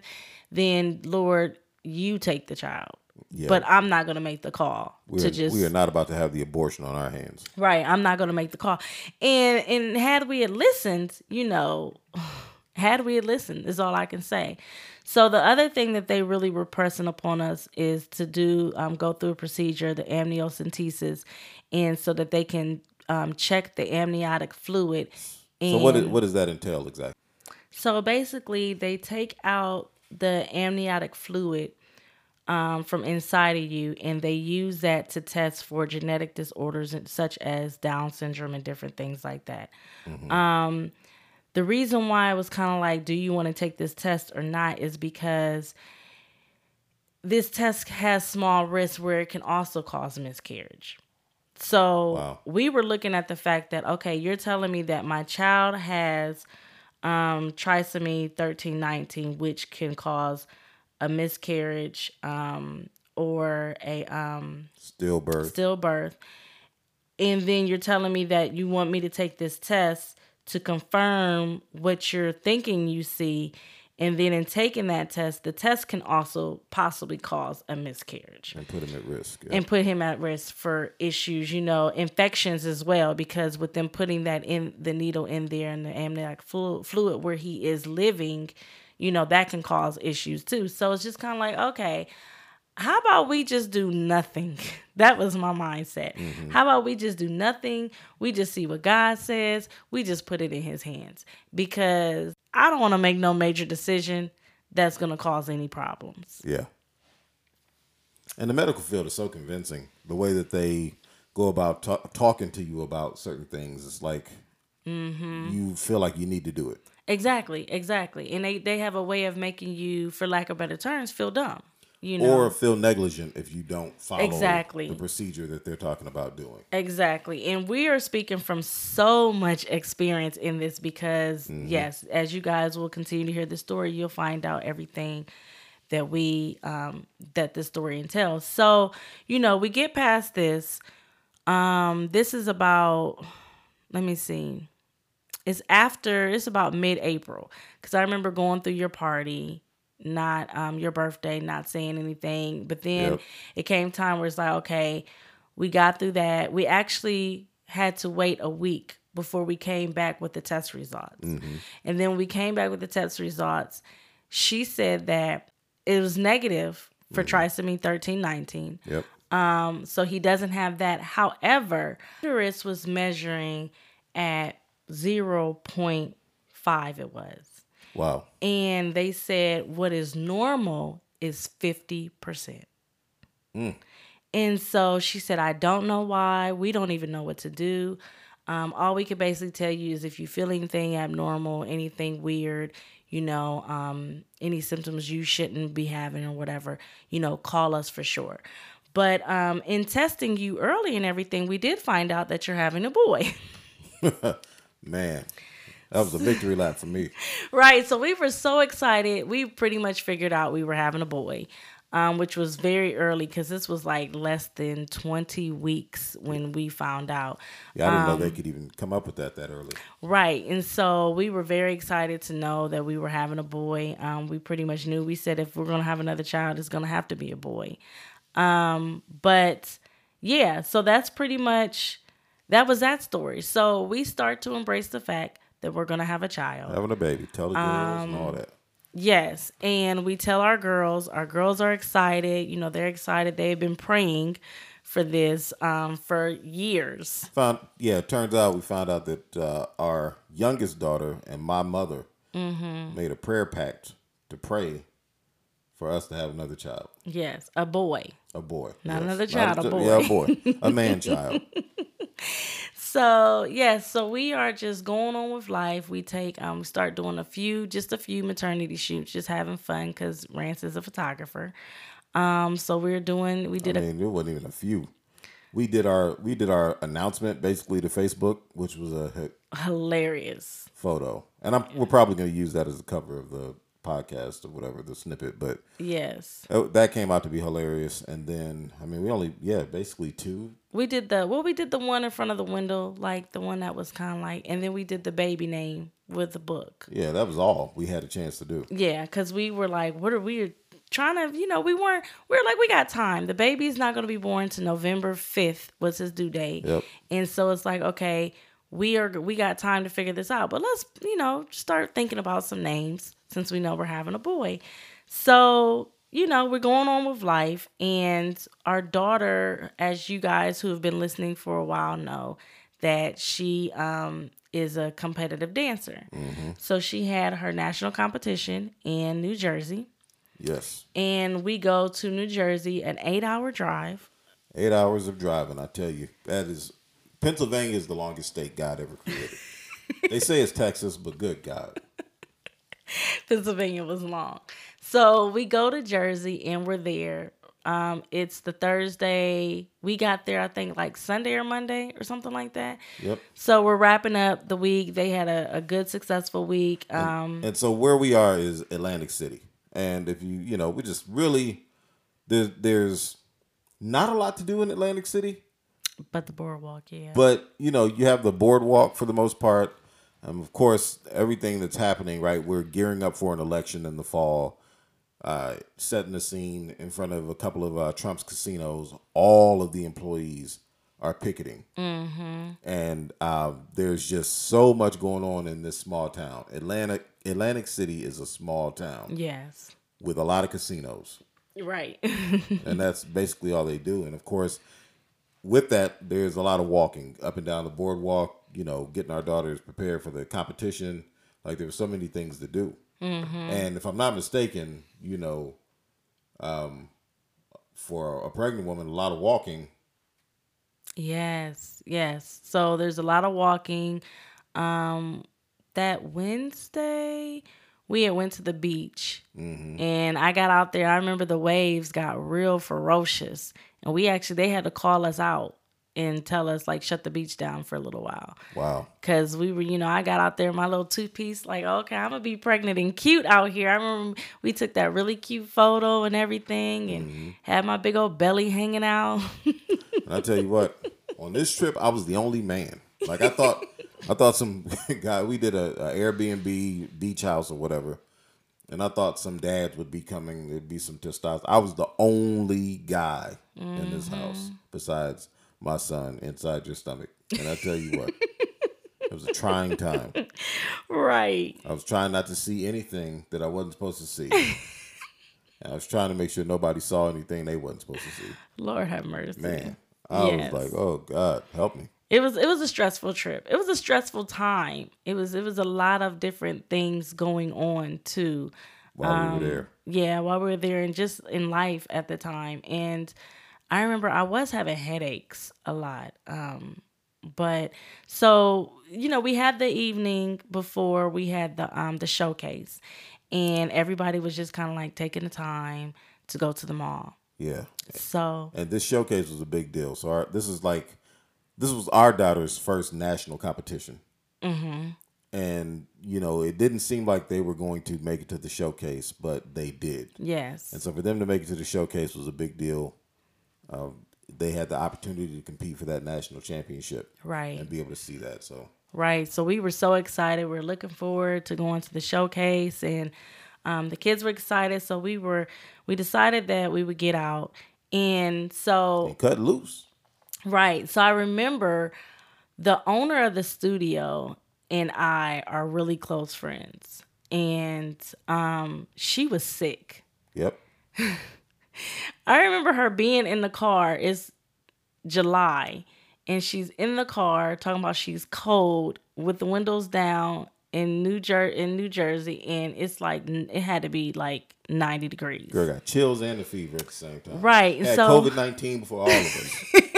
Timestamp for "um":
18.76-18.96, 23.10-23.34, 32.48-32.84, 40.32-40.92, 57.04-57.52, 62.24-62.90, 64.06-64.70, 136.64-137.06, 141.48-142.10, 150.56-150.80, 169.32-169.86, 188.48-188.74, 193.68-194.24, 199.30-199.62, 211.92-212.20, 218.14-218.20, 224.00-224.28, 228.36-229.02, 238.16-238.22, 245.62-245.96, 266.42-266.58, 272.16-272.58, 323.76-324.32, 347.66-348.04, 356.94-357.42, 370.24-370.42, 406.40-406.90, 414.56-415.24, 486.28-486.82, 491.80-491.98, 513.70-514.06, 523.66-523.90, 538.28-538.88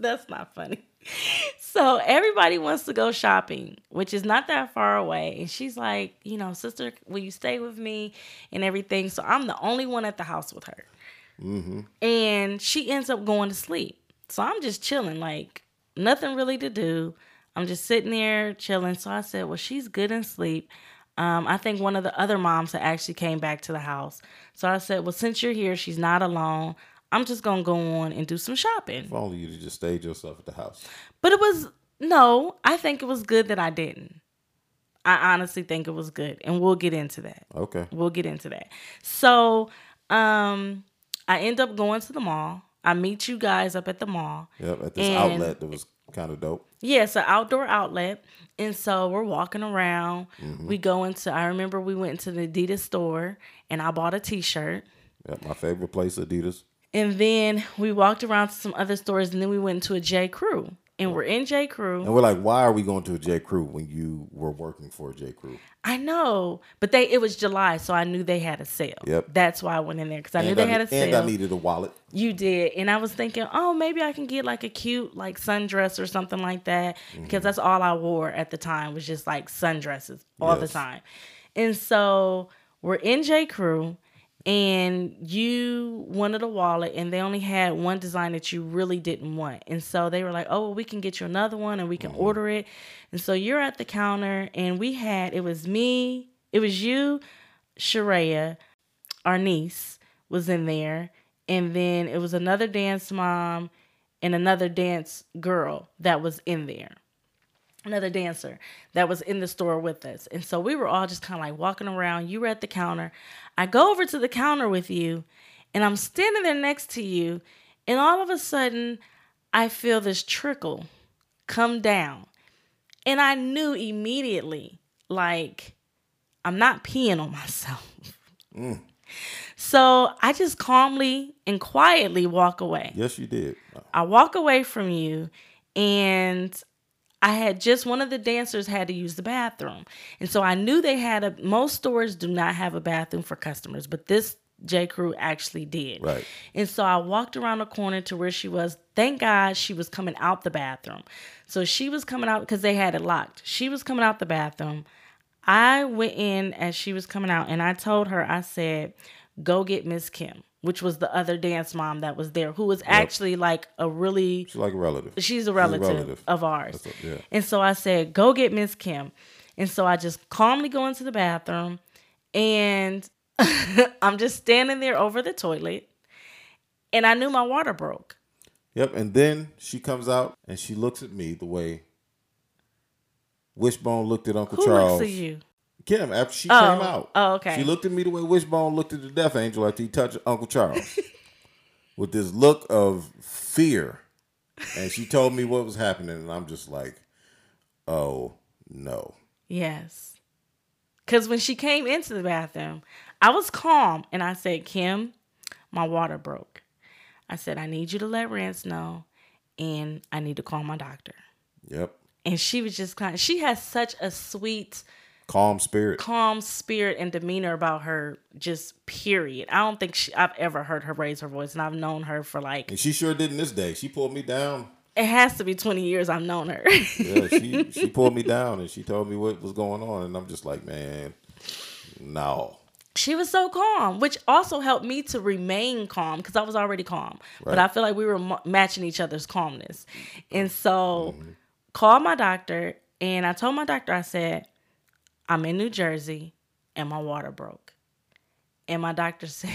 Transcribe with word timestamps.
That's 0.02 0.28
not 0.28 0.54
funny. 0.54 0.82
So 1.60 2.00
everybody 2.04 2.58
wants 2.58 2.84
to 2.84 2.92
go 2.92 3.12
shopping, 3.12 3.78
which 3.90 4.12
is 4.12 4.24
not 4.24 4.48
that 4.48 4.74
far 4.74 4.96
away. 4.96 5.36
And 5.38 5.50
she's 5.50 5.76
like, 5.76 6.14
you 6.24 6.36
know, 6.36 6.52
sister, 6.52 6.92
will 7.06 7.20
you 7.20 7.30
stay 7.30 7.58
with 7.58 7.78
me 7.78 8.12
and 8.50 8.64
everything? 8.64 9.08
So 9.08 9.22
I'm 9.24 9.46
the 9.46 9.58
only 9.60 9.86
one 9.86 10.04
at 10.04 10.16
the 10.16 10.24
house 10.24 10.52
with 10.52 10.64
her. 10.64 10.84
And 12.02 12.60
she 12.60 12.90
ends 12.90 13.08
up 13.08 13.24
going 13.24 13.48
to 13.50 13.54
sleep. 13.54 13.98
So 14.28 14.42
I'm 14.42 14.60
just 14.62 14.82
chilling, 14.82 15.20
like 15.20 15.62
nothing 15.96 16.34
really 16.34 16.58
to 16.58 16.70
do. 16.70 17.14
I'm 17.56 17.66
just 17.66 17.84
sitting 17.84 18.10
there 18.10 18.52
chilling. 18.54 18.94
So 18.94 19.10
I 19.10 19.20
said, 19.20 19.46
well, 19.46 19.56
she's 19.56 19.88
good 19.88 20.10
in 20.10 20.24
sleep. 20.24 20.68
Um, 21.18 21.46
I 21.46 21.56
think 21.56 21.80
one 21.80 21.96
of 21.96 22.04
the 22.04 22.18
other 22.18 22.38
moms 22.38 22.72
had 22.72 22.82
actually 22.82 23.14
came 23.14 23.38
back 23.38 23.60
to 23.62 23.72
the 23.72 23.78
house. 23.78 24.22
So 24.54 24.68
I 24.68 24.78
said, 24.78 25.04
well, 25.04 25.12
since 25.12 25.42
you're 25.42 25.52
here, 25.52 25.76
she's 25.76 25.98
not 25.98 26.22
alone. 26.22 26.76
I'm 27.12 27.24
just 27.24 27.42
gonna 27.42 27.62
go 27.62 27.76
on 27.98 28.12
and 28.12 28.26
do 28.26 28.38
some 28.38 28.54
shopping. 28.54 29.04
if 29.06 29.12
only 29.12 29.38
you 29.38 29.48
to 29.48 29.58
just 29.58 29.76
stayed 29.76 30.04
yourself 30.04 30.38
at 30.38 30.46
the 30.46 30.52
house. 30.52 30.86
But 31.22 31.32
it 31.32 31.40
was 31.40 31.68
no, 31.98 32.56
I 32.64 32.76
think 32.76 33.02
it 33.02 33.06
was 33.06 33.22
good 33.22 33.48
that 33.48 33.58
I 33.58 33.70
didn't. 33.70 34.20
I 35.04 35.32
honestly 35.32 35.62
think 35.62 35.88
it 35.88 35.92
was 35.92 36.10
good. 36.10 36.40
And 36.44 36.60
we'll 36.60 36.76
get 36.76 36.92
into 36.94 37.22
that. 37.22 37.46
Okay. 37.54 37.86
We'll 37.90 38.10
get 38.10 38.26
into 38.26 38.48
that. 38.50 38.68
So 39.02 39.70
um 40.08 40.84
I 41.28 41.40
end 41.40 41.60
up 41.60 41.76
going 41.76 42.00
to 42.02 42.12
the 42.12 42.20
mall. 42.20 42.62
I 42.82 42.94
meet 42.94 43.28
you 43.28 43.38
guys 43.38 43.74
up 43.76 43.88
at 43.88 43.98
the 43.98 44.06
mall. 44.06 44.48
Yep. 44.58 44.82
At 44.82 44.94
this 44.94 45.06
And- 45.08 45.16
outlet 45.32 45.60
that 45.60 45.66
was 45.66 45.86
kind 46.12 46.30
of 46.32 46.40
dope. 46.40 46.66
Yeah, 46.80 47.02
it's 47.04 47.14
an 47.16 47.24
outdoor 47.26 47.66
outlet. 47.66 48.24
And 48.58 48.74
so 48.74 49.08
we're 49.08 49.22
walking 49.22 49.62
around. 49.62 50.26
We 50.64 50.76
go 50.78 51.04
into 51.04 51.32
I 51.32 51.46
remember 51.46 51.80
we 51.80 51.94
went 51.94 52.12
into 52.12 52.32
the 52.32 52.46
Adidas 52.48 52.80
store 52.80 53.38
and 53.68 53.80
I 53.82 53.90
bought 53.90 54.14
a 54.14 54.20
t-shirt. 54.20 54.84
Yep. 55.28 55.44
My 55.44 55.54
favorite 55.54 55.88
place, 55.92 56.16
Adidas. 56.18 56.62
And 56.92 57.12
then 57.18 57.62
we 57.78 57.92
walked 57.92 58.24
around 58.24 58.48
to 58.48 58.54
some 58.54 58.74
other 58.76 58.96
stores 58.96 59.32
and 59.32 59.40
then 59.40 59.48
we 59.48 59.58
went 59.58 59.76
into 59.76 59.94
a 59.94 60.00
J. 60.00 60.28
Crew. 60.28 60.74
And 60.98 61.14
we're 61.14 61.22
in 61.22 61.46
J. 61.46 61.66
Crew. 61.66 62.02
And 62.02 62.12
we're 62.12 62.20
like, 62.20 62.38
why 62.42 62.60
are 62.62 62.72
we 62.72 62.82
going 62.82 63.02
to 63.04 63.14
a 63.14 63.18
J. 63.18 63.40
Crew 63.40 63.62
when 63.64 63.88
you 63.88 64.28
were 64.32 64.50
working 64.50 64.90
for 64.90 65.10
a 65.12 65.14
J. 65.14 65.32
Crew? 65.32 65.58
I 65.82 65.96
know, 65.96 66.60
but 66.78 66.92
they 66.92 67.08
it 67.08 67.22
was 67.22 67.36
July, 67.36 67.78
so 67.78 67.94
I 67.94 68.04
knew 68.04 68.22
they 68.22 68.38
had 68.40 68.60
a 68.60 68.66
sale. 68.66 68.98
Yep. 69.06 69.28
That's 69.32 69.62
why 69.62 69.76
I 69.76 69.80
went 69.80 69.98
in 69.98 70.10
there 70.10 70.18
because 70.18 70.34
I 70.34 70.42
knew 70.42 70.48
And 70.48 70.58
they 70.58 70.64
I, 70.64 70.66
had 70.66 70.80
a 70.82 70.86
sale. 70.86 71.04
And 71.14 71.14
I 71.16 71.24
needed 71.24 71.52
a 71.52 71.56
wallet. 71.56 71.92
you 72.12 72.34
did, 72.34 72.72
and 72.74 72.90
I 72.90 72.98
was 72.98 73.14
thinking, 73.14 73.46
oh, 73.50 73.72
maybe 73.72 74.02
I 74.02 74.12
can 74.12 74.26
get 74.26 74.44
like 74.44 74.62
a 74.62 74.68
cute 74.68 75.16
like 75.16 75.40
sundress 75.40 75.98
or 75.98 76.06
something 76.06 76.38
like 76.42 76.64
that 76.64 76.98
Mm-hmm. 77.14 77.22
because 77.22 77.42
that's 77.44 77.58
all 77.58 77.80
I 77.82 77.94
wore 77.94 78.30
at 78.30 78.50
the 78.50 78.58
time 78.58 78.92
was 78.92 79.06
just 79.06 79.26
like 79.26 79.48
sundresses 79.48 80.22
all 80.38 80.56
the 80.56 80.62
Yes. 80.62 80.72
time. 80.74 81.00
And 81.56 81.74
so 81.74 82.50
we're 82.82 82.96
in 82.96 83.22
J 83.22 83.46
Crew, 83.46 83.96
and 84.46 85.14
you 85.20 86.04
wanted 86.08 86.42
a 86.42 86.48
wallet, 86.48 86.92
and 86.96 87.12
they 87.12 87.20
only 87.20 87.40
had 87.40 87.72
one 87.74 87.98
design 87.98 88.32
that 88.32 88.52
you 88.52 88.62
really 88.62 88.98
didn't 88.98 89.36
want, 89.36 89.62
and 89.66 89.82
so 89.82 90.08
they 90.10 90.24
were 90.24 90.32
like, 90.32 90.46
oh, 90.50 90.60
well, 90.62 90.74
we 90.74 90.84
can 90.84 91.00
get 91.00 91.20
you 91.20 91.26
another 91.26 91.56
one, 91.56 91.80
and 91.80 91.88
we 91.88 91.96
can 91.98 92.12
Mm-hmm. 92.12 92.20
order 92.20 92.48
it. 92.48 92.66
And 93.12 93.20
so 93.20 93.32
you're 93.32 93.60
at 93.60 93.78
the 93.78 93.84
counter, 93.84 94.48
and 94.54 94.78
we 94.78 94.94
had 94.94 95.34
it 95.34 95.42
was 95.44 95.68
me, 95.68 96.28
it 96.52 96.60
was 96.60 96.82
you, 96.82 97.20
Sharaya, 97.78 98.56
our 99.24 99.38
niece 99.38 99.98
was 100.28 100.48
in 100.48 100.66
there, 100.66 101.10
and 101.48 101.74
then 101.74 102.08
it 102.08 102.18
was 102.18 102.34
another 102.34 102.66
dance 102.66 103.10
mom 103.12 103.70
and 104.22 104.34
another 104.34 104.68
dance 104.68 105.24
girl 105.40 105.88
that 105.98 106.20
was 106.22 106.40
in 106.46 106.66
there. 106.66 106.92
Another 107.84 108.10
dancer 108.10 108.58
that 108.92 109.08
was 109.08 109.22
in 109.22 109.40
the 109.40 109.48
store 109.48 109.78
with 109.78 110.04
us. 110.04 110.26
And 110.26 110.44
so 110.44 110.60
we 110.60 110.76
were 110.76 110.86
all 110.86 111.06
just 111.06 111.22
kind 111.22 111.40
of 111.40 111.48
like 111.48 111.58
walking 111.58 111.88
around. 111.88 112.28
You 112.28 112.40
were 112.40 112.46
at 112.46 112.60
the 112.60 112.66
counter. 112.66 113.10
I 113.56 113.64
go 113.66 113.90
over 113.90 114.04
to 114.04 114.18
the 114.18 114.28
counter 114.28 114.68
with 114.68 114.90
you, 114.90 115.24
and 115.72 115.82
I'm 115.82 115.96
standing 115.96 116.42
there 116.42 116.54
next 116.54 116.90
to 116.90 117.02
you, 117.02 117.40
and 117.86 117.98
all 117.98 118.22
of 118.22 118.28
a 118.28 118.38
sudden, 118.38 118.98
I 119.52 119.68
feel 119.68 120.00
this 120.00 120.22
trickle 120.22 120.86
come 121.46 121.80
down. 121.80 122.26
And 123.06 123.20
I 123.20 123.34
knew 123.34 123.72
immediately, 123.72 124.78
like, 125.08 125.74
I'm 126.44 126.58
not 126.58 126.84
peeing 126.84 127.20
on 127.20 127.32
myself. 127.32 127.86
Mm. 128.56 128.80
So 129.56 130.10
I 130.22 130.32
just 130.32 130.58
calmly 130.58 131.34
and 131.46 131.60
quietly 131.60 132.26
walk 132.26 132.60
away. 132.60 132.92
Yes, 132.94 133.18
you 133.18 133.26
did. 133.26 133.56
I 133.92 134.02
walk 134.02 134.34
away 134.34 134.62
from 134.62 134.90
you, 134.90 135.30
and 135.74 136.62
I 137.22 137.32
had 137.32 137.60
just 137.60 137.84
one 137.84 138.00
of 138.00 138.10
the 138.10 138.18
dancers 138.18 138.66
had 138.66 138.88
to 138.88 138.94
use 138.94 139.14
the 139.14 139.22
bathroom. 139.22 139.84
And 140.20 140.30
so 140.30 140.42
I 140.42 140.54
knew 140.54 140.80
they 140.80 140.98
had 140.98 141.22
a, 141.22 141.34
most 141.42 141.74
stores 141.74 142.16
do 142.16 142.28
not 142.28 142.54
have 142.54 142.74
a 142.74 142.80
bathroom 142.80 143.22
for 143.22 143.36
customers, 143.36 143.86
but 143.86 144.06
this 144.06 144.36
J. 144.64 144.86
Crew 144.86 145.14
actually 145.18 145.64
did. 145.64 146.02
Right. 146.02 146.24
And 146.54 146.68
so 146.68 146.84
I 146.84 146.96
walked 146.96 147.36
around 147.36 147.58
the 147.58 147.66
corner 147.66 148.00
to 148.02 148.16
where 148.16 148.30
she 148.30 148.48
was. 148.48 148.76
Thank 148.94 149.20
God 149.20 149.56
she 149.56 149.74
was 149.74 149.88
coming 149.88 150.16
out 150.16 150.44
the 150.44 150.50
bathroom. 150.50 151.02
So 151.46 151.64
she 151.64 151.88
was 151.88 152.04
coming 152.04 152.28
out 152.28 152.40
because 152.40 152.62
they 152.62 152.74
had 152.74 152.94
it 152.94 153.00
locked. 153.00 153.42
She 153.44 153.68
was 153.68 153.82
coming 153.82 154.04
out 154.04 154.18
the 154.18 154.26
bathroom. 154.26 154.84
I 155.44 155.84
went 155.84 156.14
in 156.14 156.52
as 156.54 156.74
she 156.74 156.92
was 156.92 157.06
coming 157.06 157.30
out 157.30 157.48
and 157.48 157.62
I 157.62 157.72
told 157.72 158.08
her, 158.08 158.24
I 158.30 158.42
said, 158.42 158.92
go 159.42 159.64
get 159.64 159.86
Miss 159.86 160.10
Kim, 160.10 160.42
which 160.62 160.82
was 160.82 160.98
the 160.98 161.14
other 161.14 161.36
dance 161.36 161.74
mom 161.74 162.00
that 162.00 162.16
was 162.16 162.32
there, 162.32 162.52
who 162.52 162.64
was 162.66 162.82
actually 162.86 163.36
like 163.36 163.68
a 163.78 163.88
really 163.88 164.44
She's 164.44 164.56
like 164.56 164.74
a 164.74 164.76
relative. 164.76 165.12
she's 165.18 165.46
a 165.46 165.52
relative, 165.52 165.88
relative. 165.88 166.22
of 166.28 166.44
ours. 166.44 166.84
A- 166.86 167.06
yeah. 167.06 167.18
And 167.30 167.44
so 167.44 167.60
I 167.60 167.72
said, 167.72 168.12
go 168.12 168.32
get 168.32 168.52
Miss 168.52 168.74
Kim. 168.74 169.12
And 169.56 169.68
so 169.70 169.86
I 169.86 169.96
just 169.96 170.28
calmly 170.28 170.68
go 170.68 170.86
into 170.86 171.04
the 171.04 171.12
bathroom 171.12 171.78
and 172.34 173.08
I'm 174.02 174.18
just 174.18 174.36
standing 174.36 174.80
there 174.80 174.98
over 174.98 175.22
the 175.22 175.32
toilet. 175.32 175.88
And 176.92 177.06
I 177.06 177.14
knew 177.14 177.30
my 177.30 177.42
water 177.42 177.72
broke. 177.72 178.16
Yep. 178.74 178.94
And 178.96 179.14
then 179.14 179.48
she 179.58 179.78
comes 179.80 180.08
out 180.08 180.34
and 180.46 180.58
she 180.58 180.74
looks 180.74 181.02
at 181.02 181.12
me 181.12 181.34
the 181.34 181.44
way 181.46 181.82
Wishbone 183.56 184.06
looked 184.06 184.28
at 184.28 184.36
Uncle 184.36 184.56
Who 184.56 184.64
Charles. 184.66 185.00
looks 185.00 185.10
at 185.10 185.16
you? 185.16 185.38
Kim, 185.90 186.12
after 186.12 186.32
she 186.34 186.48
Oh. 186.48 186.60
came 186.60 186.86
out. 186.86 187.10
Oh, 187.14 187.32
okay. 187.34 187.56
She 187.56 187.64
looked 187.64 187.84
at 187.84 187.90
me 187.92 188.04
the 188.04 188.10
way 188.10 188.22
Wishbone 188.22 188.74
looked 188.76 188.92
at 188.92 189.02
the 189.02 189.10
Death 189.10 189.34
Angel 189.34 189.66
after 189.66 189.82
he 189.82 189.88
touched 189.88 190.18
Uncle 190.24 190.46
Charles. 190.46 190.98
with 191.96 192.12
this 192.12 192.32
look 192.32 192.64
of 192.70 193.10
fear. 193.20 194.00
And 194.76 194.90
she 194.90 195.04
told 195.04 195.34
me 195.34 195.44
what 195.44 195.64
was 195.64 195.74
happening, 195.76 196.16
and 196.16 196.30
I'm 196.30 196.46
just 196.46 196.68
like, 196.70 196.94
oh 197.88 198.34
no. 198.68 199.14
Yes. 199.48 200.14
Because 201.04 201.28
when 201.28 201.40
she 201.40 201.54
came 201.56 201.86
into 201.86 202.14
the 202.14 202.22
bathroom, 202.22 202.82
I 203.20 203.30
was 203.30 203.50
calm 203.50 204.04
and 204.12 204.22
I 204.22 204.34
said, 204.34 204.64
Kim, 204.64 205.12
my 205.72 205.84
water 205.84 206.18
broke. 206.18 206.62
I 207.28 207.36
said, 207.36 207.58
I 207.58 207.66
need 207.66 207.92
you 207.92 207.98
to 207.98 208.06
let 208.06 208.30
Rance 208.30 208.64
know 208.64 209.04
and 209.58 210.02
I 210.12 210.20
need 210.20 210.36
to 210.36 210.42
call 210.42 210.62
my 210.62 210.76
doctor. 210.76 211.14
Yep. 211.68 211.92
And 212.24 212.38
she 212.38 212.62
was 212.62 212.76
just 212.76 212.96
kind 212.96 213.14
of, 213.14 213.20
she 213.20 213.38
has 213.38 213.62
such 213.62 213.94
a 214.00 214.10
sweet, 214.10 214.82
Calm 215.30 215.60
spirit. 215.60 216.00
calm 216.00 216.40
spirit 216.40 216.96
and 216.98 217.12
demeanor 217.12 217.52
about 217.52 217.82
her, 217.82 218.18
just 218.36 218.84
period. 218.86 219.48
I 219.48 219.58
don't 219.58 219.78
think 219.78 219.94
she, 219.94 220.12
I've 220.12 220.36
ever 220.36 220.64
heard 220.64 220.82
her 220.82 220.92
raise 220.92 221.20
her 221.20 221.28
voice, 221.28 221.52
and 221.52 221.62
I've 221.62 221.72
known 221.72 222.02
her 222.02 222.24
for 222.24 222.40
like, 222.40 222.68
And 222.68 222.78
she 222.80 222.90
sure 222.90 223.14
didn't 223.14 223.36
this 223.36 223.52
day. 223.52 223.74
She 223.74 223.88
pulled 223.88 224.12
me 224.12 224.22
down. 224.22 224.68
it 224.96 225.04
has 225.04 225.36
to 225.38 225.44
be 225.44 225.54
20 225.54 225.82
years 225.82 226.08
I've 226.08 226.22
known 226.22 226.48
her. 226.48 226.64
Yeah, 226.98 227.28
she 227.28 227.70
she 227.70 227.86
pulled 227.94 228.12
me 228.16 228.24
down 228.24 228.58
and 228.58 228.68
she 228.68 228.82
told 228.82 229.08
me 229.08 229.14
what 229.14 229.40
was 229.40 229.52
going 229.52 229.82
on, 229.82 230.02
and 230.06 230.16
I'm 230.16 230.26
just 230.26 230.44
like, 230.44 230.64
man, 230.64 231.14
no. 232.00 232.56
she 232.96 233.14
was 233.14 233.30
so 233.30 233.48
calm, 233.48 234.00
which 234.00 234.18
also 234.26 234.58
helped 234.58 234.84
me 234.84 235.00
to 235.04 235.20
remain 235.20 235.86
calm 235.86 236.16
because 236.16 236.34
I 236.34 236.42
was 236.42 236.56
already 236.56 236.82
calm. 236.82 237.20
But 237.44 237.56
I 237.60 237.68
feel 237.68 237.84
like 237.84 237.94
we 237.94 238.04
were 238.04 238.18
ma- 238.18 238.40
matching 238.44 238.82
each 238.82 238.98
other's 238.98 239.26
calmness. 239.26 239.86
And 240.32 240.50
so, 240.50 241.14
mm-hmm. 241.16 241.30
called 241.72 242.02
my 242.02 242.16
doctor, 242.16 242.74
and 243.00 243.24
I 243.24 243.32
told 243.32 243.54
my 243.54 243.64
doctor, 243.64 243.92
I 243.92 244.02
said, 244.02 244.46
I'm 245.30 245.46
in 245.46 245.58
New 245.58 245.70
Jersey 245.70 246.34
and 246.76 246.90
my 246.90 246.98
water 246.98 247.32
broke. 247.32 247.74
And 248.68 248.82
my 248.82 248.92
doctor 248.94 249.28
said, 249.28 249.50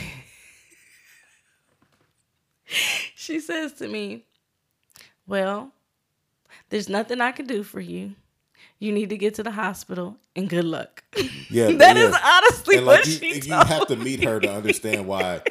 she 3.15 3.39
says 3.39 3.73
to 3.73 3.87
me, 3.89 4.25
Well, 5.27 5.71
there's 6.69 6.89
nothing 6.89 7.21
I 7.21 7.31
can 7.33 7.47
do 7.47 7.63
for 7.63 7.81
you. 7.81 8.15
You 8.79 8.93
need 8.93 9.09
to 9.11 9.17
get 9.17 9.35
to 9.35 9.43
the 9.43 9.51
hospital 9.51 10.17
and 10.35 10.49
good 10.49 10.65
luck. 10.65 11.03
Yeah, 11.49 11.71
That 11.77 11.97
yeah. 11.97 12.09
is 12.09 12.15
honestly 12.23 12.77
and 12.77 12.87
what 12.87 13.01
like 13.01 13.05
you, 13.05 13.13
she 13.13 13.39
you 13.41 13.53
have 13.53 13.87
to 13.87 13.97
meet 13.97 14.23
her 14.23 14.39
to 14.41 14.51
understand 14.51 15.07
why 15.07 15.41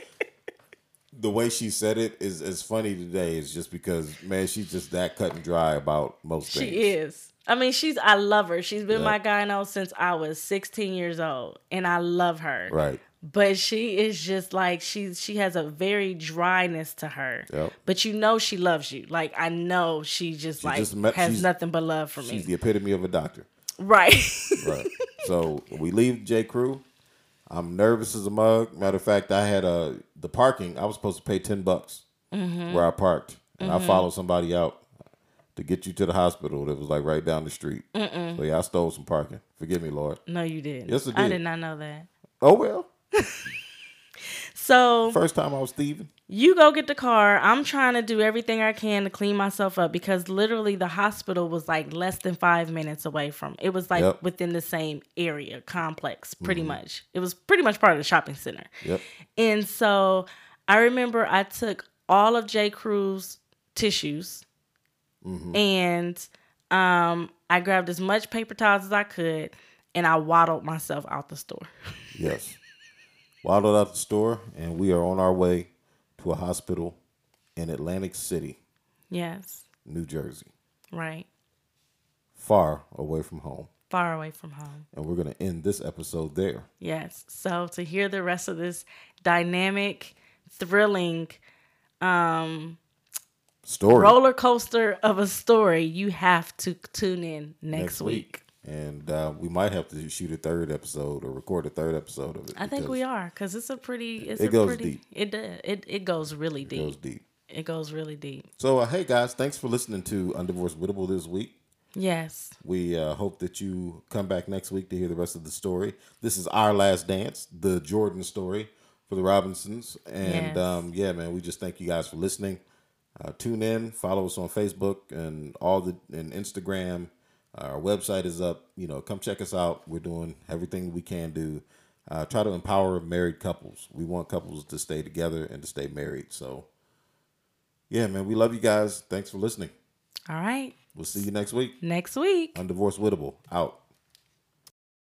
the 1.12 1.30
way 1.30 1.50
she 1.50 1.70
said 1.70 1.98
it 1.98 2.16
is 2.20 2.42
is 2.42 2.62
funny 2.62 2.94
today 2.96 3.38
is 3.38 3.54
just 3.54 3.70
because 3.72 4.22
man 4.22 4.46
she's 4.46 4.70
just 4.70 4.92
that 4.92 5.16
cut 5.16 5.34
and 5.34 5.44
dry 5.44 5.74
about 5.74 6.18
most 6.24 6.50
She 6.50 6.58
things 6.60 6.70
She 6.70 6.80
is. 6.92 7.32
I 7.46 7.54
mean, 7.57 7.72
she's. 7.72 7.98
I 7.98 8.14
love 8.14 8.48
her. 8.48 8.62
She's 8.62 8.85
been 8.85 9.00
Yeah. 9.00 9.04
my 9.04 9.18
gyno 9.18 9.66
since 9.66 9.92
I 9.98 10.14
was 10.14 10.40
16 10.40 10.94
years 10.94 11.20
old, 11.20 11.59
and 11.70 11.87
I 11.87 11.98
love 11.98 12.40
her. 12.40 12.68
right 12.72 12.98
But 13.22 13.59
she 13.59 13.98
is 13.98 14.20
just 14.20 14.52
like 14.52 14.80
she's. 14.80 15.20
She 15.20 15.37
has 15.37 15.54
a 15.57 15.62
very 15.64 16.14
dryness 16.14 16.94
to 16.94 17.09
her. 17.09 17.44
Yep. 17.52 17.72
But 17.87 18.04
you 18.04 18.12
know 18.14 18.38
she 18.38 18.57
loves 18.57 18.90
you. 18.92 19.07
Like 19.09 19.33
I 19.37 19.48
know 19.50 20.02
she 20.02 20.35
just 20.35 20.64
like 20.64 20.76
just 20.78 20.96
met- 20.96 21.14
has 21.14 21.42
nothing 21.42 21.70
but 21.70 21.83
love 21.83 22.11
for 22.11 22.20
me. 22.22 22.28
she's 22.28 22.46
the 22.46 22.54
epitome 22.54 22.92
of 22.92 23.04
a 23.04 23.09
doctor 23.09 23.46
right. 23.78 24.14
right 24.66 24.87
so 25.26 25.61
we 25.70 25.90
leave 25.90 26.22
j 26.22 26.44
crew 26.44 26.80
i'm 27.50 27.74
nervous 27.74 28.14
as 28.14 28.24
a 28.24 28.30
mug 28.30 28.72
matter 28.76 28.96
of 28.98 29.02
fact 29.02 29.33
i 29.33 29.44
had 29.46 29.64
uh 29.64 29.92
the 30.14 30.28
parking 30.28 30.78
i 30.78 30.85
was 30.85 30.94
supposed 30.94 31.16
to 31.16 31.24
pay 31.24 31.38
10 31.40 31.62
bucks 31.62 32.02
Mm-hmm. 32.33 32.72
where 32.72 32.87
i 32.87 32.90
parked 32.92 33.37
and 33.59 33.72
i 33.72 33.78
followed 33.80 34.11
somebody 34.11 34.54
out 34.54 34.84
to 35.56 35.62
get 35.62 35.86
you 35.86 35.92
to 35.92 36.06
the 36.06 36.12
hospital 36.12 36.64
that 36.64 36.78
was 36.78 36.88
like 36.88 37.04
right 37.04 37.24
down 37.24 37.44
the 37.44 37.50
street 37.50 37.82
so 37.94 38.36
yeah 38.42 38.58
i 38.58 38.60
stole 38.60 38.90
some 38.90 39.04
parking 39.04 39.40
forgive 39.56 39.82
me 39.82 39.90
lord 39.90 40.18
no, 40.26 40.42
you 40.42 40.60
didn't. 40.60 40.88
Yes, 40.88 41.06
I 41.06 41.10
did. 41.10 41.18
I 41.18 41.28
did. 41.28 41.40
not 41.40 41.58
know 41.58 41.76
that. 41.78 42.06
oh 42.42 42.54
well 42.54 42.86
So 44.56 45.10
first 45.12 45.34
time 45.34 45.54
i 45.54 45.58
was 45.58 45.72
thieving 45.72 46.08
You 46.26 46.54
go 46.54 46.72
get 46.72 46.86
the 46.86 46.94
car. 46.94 47.38
I'm 47.38 47.64
trying 47.64 47.94
to 47.94 48.02
do 48.02 48.22
everything 48.22 48.62
I 48.62 48.72
can 48.72 49.04
to 49.04 49.10
clean 49.10 49.36
myself 49.36 49.78
up 49.78 49.92
because 49.92 50.28
literally 50.30 50.74
the 50.74 50.88
hospital 50.88 51.50
was 51.50 51.68
like 51.68 51.92
less 51.92 52.16
than 52.18 52.34
five 52.34 52.70
minutes 52.70 53.04
away 53.04 53.30
from. 53.30 53.56
It 53.60 53.74
was 53.74 53.90
like 53.90 54.00
Yep. 54.00 54.22
within 54.22 54.54
the 54.54 54.62
same 54.62 55.02
area 55.18 55.60
complex, 55.60 56.32
pretty 56.32 56.62
mm-hmm. 56.62 56.68
much. 56.68 57.04
It 57.12 57.20
was 57.20 57.34
pretty 57.34 57.62
much 57.62 57.78
part 57.78 57.92
of 57.92 57.98
the 57.98 58.04
shopping 58.04 58.36
center. 58.36 58.64
yep 58.82 59.02
And 59.36 59.68
so 59.68 60.24
I 60.66 60.78
remember 60.78 61.26
I 61.28 61.42
took 61.42 61.84
all 62.08 62.34
of 62.34 62.46
J. 62.46 62.70
Crew's 62.70 63.38
tissues 63.74 64.44
and 65.24 66.28
um, 66.70 67.30
I 67.48 67.60
grabbed 67.60 67.88
as 67.88 68.00
much 68.00 68.30
paper 68.30 68.54
towels 68.54 68.84
as 68.84 68.92
I 68.92 69.04
could 69.04 69.50
and 69.94 70.06
I 70.06 70.16
waddled 70.16 70.64
myself 70.64 71.04
out 71.08 71.28
the 71.28 71.37
store. 71.37 71.66
Yes. 72.18 72.56
Waddled 73.42 73.76
out 73.76 73.92
the 73.92 73.98
store, 73.98 74.40
and 74.56 74.78
we 74.78 74.92
are 74.92 75.02
on 75.02 75.18
our 75.18 75.32
way 75.32 75.68
to 76.22 76.30
a 76.32 76.34
hospital 76.34 76.96
in 77.56 77.68
Atlantic 77.70 78.14
City, 78.14 78.58
Yes, 79.10 79.64
New 79.84 80.06
Jersey, 80.06 80.46
right. 80.92 81.26
far 82.34 82.84
away 82.96 83.22
from 83.22 83.38
home. 83.40 83.68
Far 83.90 84.14
away 84.14 84.30
from 84.30 84.52
home. 84.52 84.87
And 84.96 85.04
we're 85.04 85.14
going 85.14 85.32
to 85.34 85.42
end 85.42 85.62
this 85.64 85.80
episode 85.84 86.34
there. 86.37 86.64
Yes. 86.78 87.24
So 87.28 87.66
to 87.68 87.82
hear 87.84 88.08
the 88.08 88.22
rest 88.22 88.48
of 88.48 88.56
this 88.56 88.84
dynamic, 89.22 90.14
thrilling 90.50 91.28
Story 93.64 94.03
roller 94.03 94.33
coaster 94.33 94.98
of 95.03 95.18
a 95.18 95.27
story, 95.27 95.85
you 95.85 96.11
have 96.11 96.57
to 96.59 96.74
tune 96.92 97.24
in 97.24 97.55
next, 97.62 98.00
week. 98.00 98.42
And 98.66 99.11
uh, 99.11 99.33
we 99.38 99.48
might 99.48 99.72
have 99.72 99.88
to 99.88 100.09
shoot 100.09 100.31
a 100.33 100.37
third 100.37 100.70
episode 100.70 101.24
or 101.24 101.31
record 101.33 101.66
a 101.66 101.70
third 101.70 101.94
episode 101.94 102.37
of 102.37 102.48
it. 102.48 102.55
I 102.57 102.66
think 102.66 102.88
we 102.88 103.03
are 103.03 103.27
because 103.33 103.55
it's 103.55 103.70
a 103.70 103.77
pretty. 103.77 104.16
It's 104.29 104.40
It 104.40 104.46
a 104.48 104.50
goes 104.50 104.66
pretty, 104.68 104.85
deep. 104.85 105.03
It 105.12 105.31
does. 105.31 105.61
It 105.64 105.85
it 105.87 106.05
goes 106.05 106.35
really 106.35 106.62
It 106.62 106.68
deep. 106.68 106.81
goes 106.81 106.96
deep. 106.96 107.22
It 107.48 107.64
goes 107.64 107.92
really 107.92 108.16
deep. 108.16 108.46
So, 108.59 108.79
uh, 108.79 108.87
hey 108.87 109.05
guys, 109.05 109.35
thanks 109.35 109.57
for 109.59 109.68
listening 109.68 110.03
to 110.05 110.33
Undivorced 110.37 110.77
Wittable 110.77 111.07
this 111.09 111.27
week. 111.27 111.55
Yes. 111.94 112.50
We 112.64 112.98
uh, 112.98 113.14
hope 113.14 113.38
that 113.38 113.61
you 113.61 114.03
come 114.11 114.27
back 114.27 114.48
next 114.48 114.72
week 114.72 114.88
to 114.90 114.96
hear 114.98 115.09
the 115.09 115.14
rest 115.14 115.37
of 115.37 115.44
the 115.44 115.50
story. 115.50 115.94
This 116.22 116.37
is 116.37 116.46
our 116.48 116.72
last 116.72 117.07
dance, 117.07 117.46
the 117.57 117.81
Jordan 117.81 118.24
story 118.24 118.68
for 119.09 119.14
the 119.14 119.22
Robinsons. 119.22 119.96
And 120.11 120.57
Yes. 120.57 120.57
um, 120.57 120.90
yeah, 120.94 121.12
man, 121.12 121.33
we 121.33 121.40
just 121.40 121.61
thank 121.61 121.81
you 121.81 121.87
guys 121.87 122.09
for 122.09 122.16
listening. 122.16 122.59
Uh, 123.20 123.33
tune 123.38 123.62
in, 123.62 123.90
follow 123.92 124.27
us 124.27 124.38
on 124.38 124.48
Facebook 124.48 125.11
and 125.11 125.55
all 125.61 125.81
the 125.81 125.96
and 126.12 126.33
Instagram. 126.33 127.09
Our 127.55 127.81
website 127.81 128.24
is 128.24 128.40
up. 128.40 128.66
You 128.77 128.88
know, 128.88 129.00
come 129.00 129.20
check 129.20 129.40
us 129.40 129.55
out. 129.55 129.87
We're 129.88 130.00
doing 130.00 130.35
everything 130.48 130.92
we 130.92 131.03
can 131.03 131.31
do. 131.31 131.62
Uh, 132.11 132.24
try 132.27 132.42
to 132.42 132.50
empower 132.50 133.00
married 133.00 133.40
couples. 133.40 133.88
We 133.92 134.05
want 134.05 134.29
couples 134.29 134.64
to 134.66 134.79
stay 134.79 135.03
together 135.03 135.44
and 135.44 135.62
to 135.62 135.68
stay 135.68 135.87
married. 135.87 136.33
So, 136.33 136.66
yeah, 137.88 138.09
man, 138.09 138.27
we 138.27 138.35
love 138.35 138.53
you 138.53 138.61
guys. 138.61 139.05
Thanks 139.09 139.31
for 139.31 139.38
listening. 139.38 139.70
All 140.29 140.37
right. 140.37 140.74
We'll 140.94 141.05
see 141.05 141.20
you 141.20 141.31
next 141.31 141.53
week. 141.53 141.83
Next 141.83 142.16
week. 142.16 142.57
Undivorced 142.57 142.98
Wittable 142.98 143.35
out. 143.50 143.81